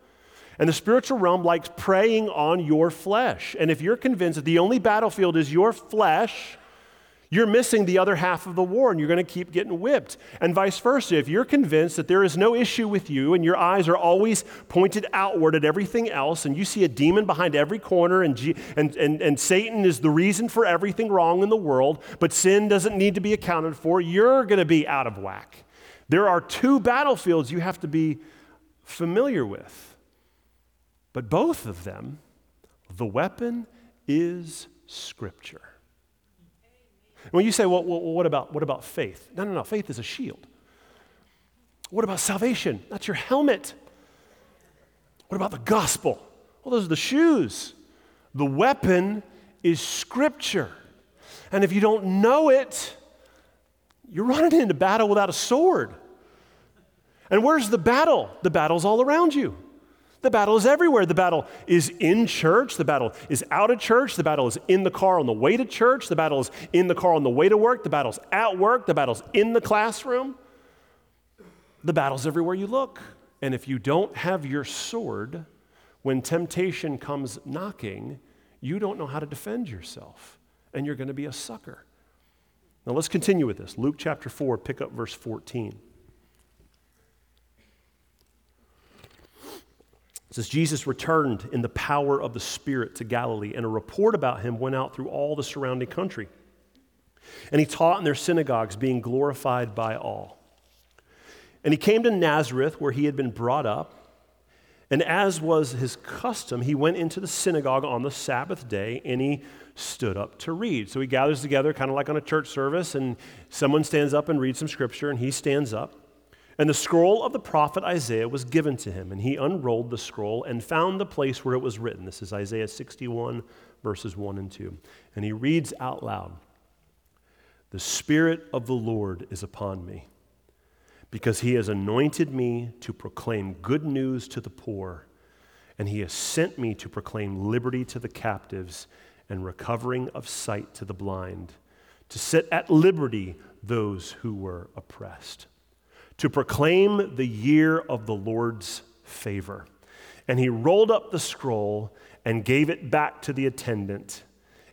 And 0.59 0.67
the 0.67 0.73
spiritual 0.73 1.19
realm 1.19 1.43
likes 1.43 1.69
preying 1.77 2.29
on 2.29 2.59
your 2.59 2.89
flesh. 2.89 3.55
And 3.59 3.69
if 3.71 3.81
you're 3.81 3.97
convinced 3.97 4.35
that 4.37 4.45
the 4.45 4.59
only 4.59 4.79
battlefield 4.79 5.37
is 5.37 5.53
your 5.53 5.71
flesh, 5.71 6.57
you're 7.29 7.47
missing 7.47 7.85
the 7.85 7.97
other 7.97 8.15
half 8.15 8.47
of 8.47 8.55
the 8.55 8.63
war 8.63 8.91
and 8.91 8.99
you're 8.99 9.07
going 9.07 9.17
to 9.17 9.23
keep 9.23 9.51
getting 9.51 9.79
whipped. 9.79 10.17
And 10.39 10.55
vice 10.55 10.79
versa. 10.79 11.17
If 11.17 11.27
you're 11.27 11.45
convinced 11.45 11.97
that 11.97 12.07
there 12.07 12.23
is 12.23 12.37
no 12.37 12.55
issue 12.55 12.87
with 12.87 13.09
you 13.09 13.33
and 13.33 13.43
your 13.43 13.57
eyes 13.57 13.89
are 13.89 13.97
always 13.97 14.45
pointed 14.69 15.05
outward 15.11 15.55
at 15.55 15.65
everything 15.65 16.09
else 16.09 16.45
and 16.45 16.57
you 16.57 16.63
see 16.63 16.85
a 16.85 16.87
demon 16.87 17.25
behind 17.25 17.55
every 17.55 17.79
corner 17.79 18.23
and, 18.23 18.37
G- 18.37 18.55
and, 18.77 18.95
and, 18.95 19.21
and 19.21 19.39
Satan 19.39 19.83
is 19.83 19.99
the 19.99 20.09
reason 20.09 20.47
for 20.47 20.65
everything 20.65 21.09
wrong 21.09 21.43
in 21.43 21.49
the 21.49 21.57
world, 21.57 22.01
but 22.19 22.31
sin 22.31 22.69
doesn't 22.69 22.97
need 22.97 23.15
to 23.15 23.21
be 23.21 23.33
accounted 23.33 23.75
for, 23.75 23.99
you're 23.99 24.45
going 24.45 24.59
to 24.59 24.65
be 24.65 24.87
out 24.87 25.07
of 25.07 25.17
whack. 25.17 25.63
There 26.09 26.29
are 26.29 26.39
two 26.39 26.79
battlefields 26.79 27.51
you 27.51 27.59
have 27.59 27.79
to 27.81 27.87
be 27.87 28.19
familiar 28.83 29.45
with. 29.45 29.95
But 31.11 31.29
both 31.29 31.65
of 31.65 31.83
them, 31.83 32.19
the 32.95 33.05
weapon 33.05 33.67
is 34.07 34.67
Scripture. 34.85 35.76
When 37.31 37.45
you 37.45 37.51
say, 37.51 37.65
well, 37.65 37.83
well, 37.83 37.99
what, 37.99 38.25
about, 38.25 38.53
what 38.53 38.63
about 38.63 38.83
faith? 38.83 39.29
No, 39.35 39.43
no, 39.43 39.53
no. 39.53 39.63
Faith 39.63 39.89
is 39.89 39.99
a 39.99 40.03
shield. 40.03 40.45
What 41.89 42.03
about 42.03 42.19
salvation? 42.19 42.83
That's 42.89 43.07
your 43.07 43.15
helmet. 43.15 43.73
What 45.27 45.35
about 45.35 45.51
the 45.51 45.59
gospel? 45.59 46.21
Well, 46.63 46.73
those 46.73 46.85
are 46.85 46.89
the 46.89 46.95
shoes. 46.95 47.73
The 48.33 48.45
weapon 48.45 49.23
is 49.63 49.81
Scripture. 49.81 50.71
And 51.51 51.63
if 51.63 51.71
you 51.71 51.81
don't 51.81 52.21
know 52.21 52.49
it, 52.49 52.95
you're 54.09 54.25
running 54.25 54.59
into 54.59 54.73
battle 54.73 55.07
without 55.09 55.29
a 55.29 55.33
sword. 55.33 55.93
And 57.29 57.43
where's 57.43 57.69
the 57.69 57.77
battle? 57.77 58.29
The 58.41 58.49
battle's 58.49 58.85
all 58.85 59.01
around 59.01 59.35
you. 59.35 59.57
The 60.21 60.31
battle 60.31 60.57
is 60.57 60.65
everywhere. 60.65 61.05
The 61.05 61.13
battle 61.13 61.45
is 61.67 61.89
in 61.99 62.25
church. 62.25 62.77
The 62.77 62.85
battle 62.85 63.13
is 63.29 63.43
out 63.51 63.69
of 63.69 63.79
church. 63.79 64.15
The 64.15 64.23
battle 64.23 64.47
is 64.47 64.57
in 64.67 64.83
the 64.83 64.91
car 64.91 65.19
on 65.19 65.25
the 65.25 65.33
way 65.33 65.57
to 65.57 65.65
church. 65.65 66.07
The 66.07 66.15
battle 66.15 66.39
is 66.39 66.51
in 66.73 66.87
the 66.87 66.95
car 66.95 67.13
on 67.13 67.23
the 67.23 67.29
way 67.29 67.49
to 67.49 67.57
work. 67.57 67.83
The 67.83 67.89
battle's 67.89 68.19
at 68.31 68.57
work. 68.57 68.87
The 68.87 68.93
battle's 68.93 69.21
in 69.33 69.53
the 69.53 69.61
classroom. 69.61 70.35
The 71.83 71.93
battle's 71.93 72.25
everywhere 72.25 72.55
you 72.55 72.67
look. 72.67 72.99
And 73.41 73.53
if 73.53 73.67
you 73.67 73.77
don't 73.77 74.15
have 74.17 74.45
your 74.45 74.63
sword, 74.63 75.45
when 76.01 76.21
temptation 76.21 76.97
comes 76.97 77.37
knocking, 77.45 78.19
you 78.59 78.79
don't 78.79 78.97
know 78.97 79.07
how 79.07 79.19
to 79.19 79.27
defend 79.27 79.69
yourself. 79.69 80.39
And 80.73 80.85
you're 80.85 80.95
going 80.95 81.09
to 81.09 81.13
be 81.13 81.25
a 81.25 81.33
sucker. 81.33 81.85
Now 82.85 82.93
let's 82.93 83.07
continue 83.07 83.45
with 83.45 83.57
this. 83.57 83.77
Luke 83.77 83.95
chapter 83.97 84.29
4, 84.29 84.57
pick 84.57 84.81
up 84.81 84.91
verse 84.91 85.13
14. 85.13 85.77
It 90.29 90.35
says, 90.35 90.49
Jesus 90.49 90.85
returned 90.85 91.47
in 91.53 91.61
the 91.61 91.69
power 91.69 92.21
of 92.21 92.33
the 92.33 92.39
Spirit 92.39 92.95
to 92.95 93.03
Galilee, 93.03 93.53
and 93.55 93.65
a 93.65 93.69
report 93.69 94.13
about 94.13 94.41
him 94.41 94.59
went 94.59 94.75
out 94.75 94.93
through 94.93 95.07
all 95.07 95.35
the 95.35 95.43
surrounding 95.43 95.87
country. 95.87 96.27
And 97.51 97.59
he 97.59 97.65
taught 97.65 97.99
in 97.99 98.03
their 98.03 98.15
synagogues, 98.15 98.75
being 98.75 99.01
glorified 99.01 99.73
by 99.73 99.95
all. 99.95 100.37
And 101.63 101.73
he 101.73 101.77
came 101.77 102.03
to 102.03 102.11
Nazareth, 102.11 102.79
where 102.79 102.91
he 102.91 103.05
had 103.05 103.15
been 103.15 103.31
brought 103.31 103.65
up. 103.65 103.93
And 104.89 105.03
as 105.03 105.41
was 105.41 105.73
his 105.73 105.97
custom, 105.97 106.61
he 106.61 106.73
went 106.73 106.95
into 106.95 107.19
the 107.19 107.27
synagogue 107.27 107.83
on 107.83 108.03
the 108.03 108.11
Sabbath 108.11 108.69
day 108.69 109.01
and 109.03 109.19
he 109.19 109.43
stood 109.75 110.15
up 110.15 110.39
to 110.39 110.53
read. 110.53 110.89
So 110.89 111.01
he 111.01 111.07
gathers 111.07 111.41
together, 111.41 111.73
kind 111.73 111.89
of 111.91 111.95
like 111.95 112.09
on 112.09 112.15
a 112.15 112.21
church 112.21 112.47
service, 112.47 112.95
and 112.95 113.17
someone 113.49 113.83
stands 113.83 114.13
up 114.13 114.29
and 114.29 114.39
reads 114.39 114.59
some 114.59 114.67
scripture, 114.67 115.09
and 115.09 115.19
he 115.19 115.29
stands 115.29 115.73
up. 115.73 116.06
And 116.59 116.67
the 116.67 116.73
scroll 116.73 117.23
of 117.23 117.33
the 117.33 117.39
prophet 117.39 117.83
Isaiah 117.83 118.27
was 118.27 118.43
given 118.43 118.77
to 118.77 118.91
him, 118.91 119.11
and 119.11 119.21
he 119.21 119.35
unrolled 119.35 119.91
the 119.91 119.97
scroll 119.97 120.43
and 120.43 120.63
found 120.63 120.99
the 120.99 121.05
place 121.05 121.45
where 121.45 121.53
it 121.53 121.61
was 121.61 121.77
written. 121.77 122.03
This 122.03 122.23
is 122.23 122.33
Isaiah 122.33 122.67
61, 122.67 123.43
verses 123.83 124.17
1 124.17 124.39
and 124.39 124.51
2. 124.51 124.75
And 125.15 125.23
he 125.23 125.31
reads 125.31 125.71
out 125.79 126.01
loud 126.01 126.35
The 127.69 127.79
Spirit 127.79 128.47
of 128.51 128.65
the 128.65 128.73
Lord 128.73 129.27
is 129.29 129.43
upon 129.43 129.85
me, 129.85 130.07
because 131.11 131.41
he 131.41 131.53
has 131.53 131.69
anointed 131.69 132.33
me 132.33 132.71
to 132.79 132.91
proclaim 132.91 133.53
good 133.53 133.85
news 133.85 134.27
to 134.29 134.41
the 134.41 134.49
poor, 134.49 135.05
and 135.77 135.87
he 135.87 135.99
has 135.99 136.11
sent 136.11 136.57
me 136.57 136.73
to 136.73 136.89
proclaim 136.89 137.45
liberty 137.45 137.85
to 137.85 137.99
the 137.99 138.09
captives 138.09 138.87
and 139.29 139.45
recovering 139.45 140.09
of 140.15 140.27
sight 140.27 140.73
to 140.73 140.85
the 140.85 140.93
blind, 140.95 141.53
to 142.09 142.17
set 142.17 142.47
at 142.51 142.71
liberty 142.71 143.35
those 143.61 144.13
who 144.13 144.33
were 144.33 144.71
oppressed 144.75 145.45
to 146.17 146.29
proclaim 146.29 147.15
the 147.15 147.27
year 147.27 147.79
of 147.79 148.05
the 148.05 148.15
Lord's 148.15 148.81
favor. 149.03 149.65
And 150.27 150.39
he 150.39 150.49
rolled 150.49 150.91
up 150.91 151.11
the 151.11 151.19
scroll 151.19 151.95
and 152.25 152.43
gave 152.43 152.69
it 152.69 152.91
back 152.91 153.21
to 153.23 153.33
the 153.33 153.45
attendant 153.45 154.23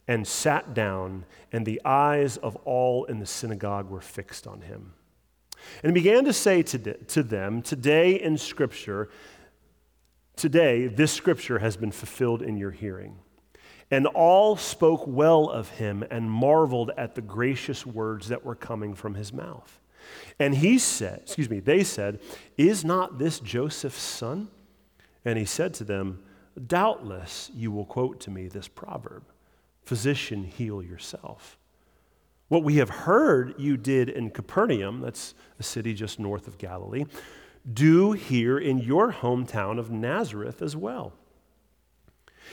and 0.06 0.26
sat 0.26 0.74
down, 0.74 1.24
and 1.52 1.64
the 1.64 1.80
eyes 1.84 2.36
of 2.36 2.56
all 2.64 3.04
in 3.04 3.20
the 3.20 3.26
synagogue 3.26 3.88
were 3.88 4.00
fixed 4.00 4.46
on 4.46 4.60
him. 4.60 4.92
And 5.82 5.90
he 5.96 6.02
began 6.02 6.24
to 6.24 6.32
say 6.32 6.62
to, 6.62 7.22
them, 7.22 7.62
Today 7.62 8.20
in 8.20 8.36
Scripture, 8.36 9.08
today 10.36 10.88
this 10.88 11.12
Scripture 11.12 11.58
has 11.60 11.76
been 11.76 11.90
fulfilled 11.90 12.42
in 12.42 12.56
your 12.56 12.70
hearing. 12.70 13.18
And 13.90 14.06
all 14.06 14.56
spoke 14.56 15.04
well 15.06 15.48
of 15.48 15.68
him 15.70 16.04
and 16.10 16.30
marveled 16.30 16.90
at 16.96 17.14
the 17.14 17.22
gracious 17.22 17.86
words 17.86 18.28
that 18.28 18.44
were 18.44 18.54
coming 18.54 18.94
from 18.94 19.14
his 19.14 19.32
mouth. 19.32 19.80
And 20.38 20.56
he 20.56 20.78
said, 20.78 21.20
excuse 21.22 21.48
me, 21.50 21.60
they 21.60 21.84
said, 21.84 22.20
Is 22.56 22.84
not 22.84 23.18
this 23.18 23.40
Joseph's 23.40 24.02
son? 24.02 24.48
And 25.24 25.38
he 25.38 25.44
said 25.44 25.74
to 25.74 25.84
them, 25.84 26.22
Doubtless 26.66 27.50
you 27.54 27.72
will 27.72 27.84
quote 27.84 28.20
to 28.20 28.30
me 28.30 28.48
this 28.48 28.68
proverb 28.68 29.24
Physician, 29.84 30.44
heal 30.44 30.82
yourself. 30.82 31.58
What 32.48 32.62
we 32.62 32.76
have 32.76 32.90
heard 32.90 33.54
you 33.58 33.76
did 33.76 34.08
in 34.08 34.30
Capernaum, 34.30 35.00
that's 35.00 35.34
a 35.58 35.62
city 35.62 35.94
just 35.94 36.18
north 36.18 36.46
of 36.46 36.58
Galilee, 36.58 37.04
do 37.70 38.12
here 38.12 38.58
in 38.58 38.78
your 38.78 39.12
hometown 39.12 39.78
of 39.78 39.90
Nazareth 39.90 40.60
as 40.60 40.76
well. 40.76 41.14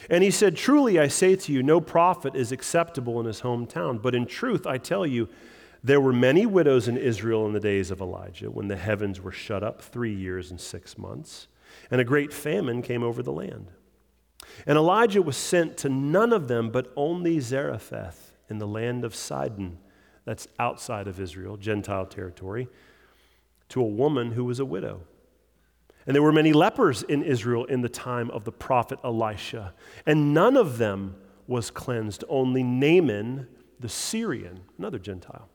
And 0.09 0.23
he 0.23 0.31
said, 0.31 0.55
Truly 0.55 0.99
I 0.99 1.07
say 1.07 1.35
to 1.35 1.51
you, 1.51 1.61
no 1.61 1.81
prophet 1.81 2.35
is 2.35 2.51
acceptable 2.51 3.19
in 3.19 3.25
his 3.25 3.41
hometown, 3.41 4.01
but 4.01 4.15
in 4.15 4.25
truth 4.25 4.65
I 4.65 4.77
tell 4.77 5.05
you, 5.05 5.29
there 5.83 6.01
were 6.01 6.13
many 6.13 6.45
widows 6.45 6.87
in 6.87 6.97
Israel 6.97 7.45
in 7.47 7.53
the 7.53 7.59
days 7.59 7.89
of 7.89 8.01
Elijah 8.01 8.51
when 8.51 8.67
the 8.67 8.75
heavens 8.75 9.19
were 9.19 9.31
shut 9.31 9.63
up 9.63 9.81
three 9.81 10.13
years 10.13 10.51
and 10.51 10.59
six 10.59 10.97
months, 10.97 11.47
and 11.89 11.99
a 11.99 12.05
great 12.05 12.31
famine 12.31 12.81
came 12.81 13.03
over 13.03 13.23
the 13.23 13.31
land. 13.31 13.71
And 14.67 14.77
Elijah 14.77 15.21
was 15.21 15.37
sent 15.37 15.77
to 15.77 15.89
none 15.89 16.33
of 16.33 16.47
them 16.47 16.69
but 16.69 16.91
only 16.95 17.39
Zarephath 17.39 18.33
in 18.49 18.59
the 18.59 18.67
land 18.67 19.03
of 19.03 19.15
Sidon, 19.15 19.77
that's 20.25 20.47
outside 20.59 21.07
of 21.07 21.19
Israel, 21.19 21.57
Gentile 21.57 22.05
territory, 22.05 22.67
to 23.69 23.81
a 23.81 23.85
woman 23.85 24.33
who 24.33 24.43
was 24.43 24.59
a 24.59 24.65
widow. 24.65 25.01
And 26.05 26.15
there 26.15 26.23
were 26.23 26.31
many 26.31 26.53
lepers 26.53 27.03
in 27.03 27.23
Israel 27.23 27.65
in 27.65 27.81
the 27.81 27.89
time 27.89 28.29
of 28.31 28.43
the 28.43 28.51
prophet 28.51 28.99
Elisha, 29.03 29.73
and 30.05 30.33
none 30.33 30.57
of 30.57 30.77
them 30.77 31.15
was 31.47 31.71
cleansed, 31.71 32.23
only 32.29 32.61
Naaman 32.61 33.47
the 33.79 33.89
Syrian, 33.89 34.61
another 34.77 34.99
Gentile. 34.99 35.49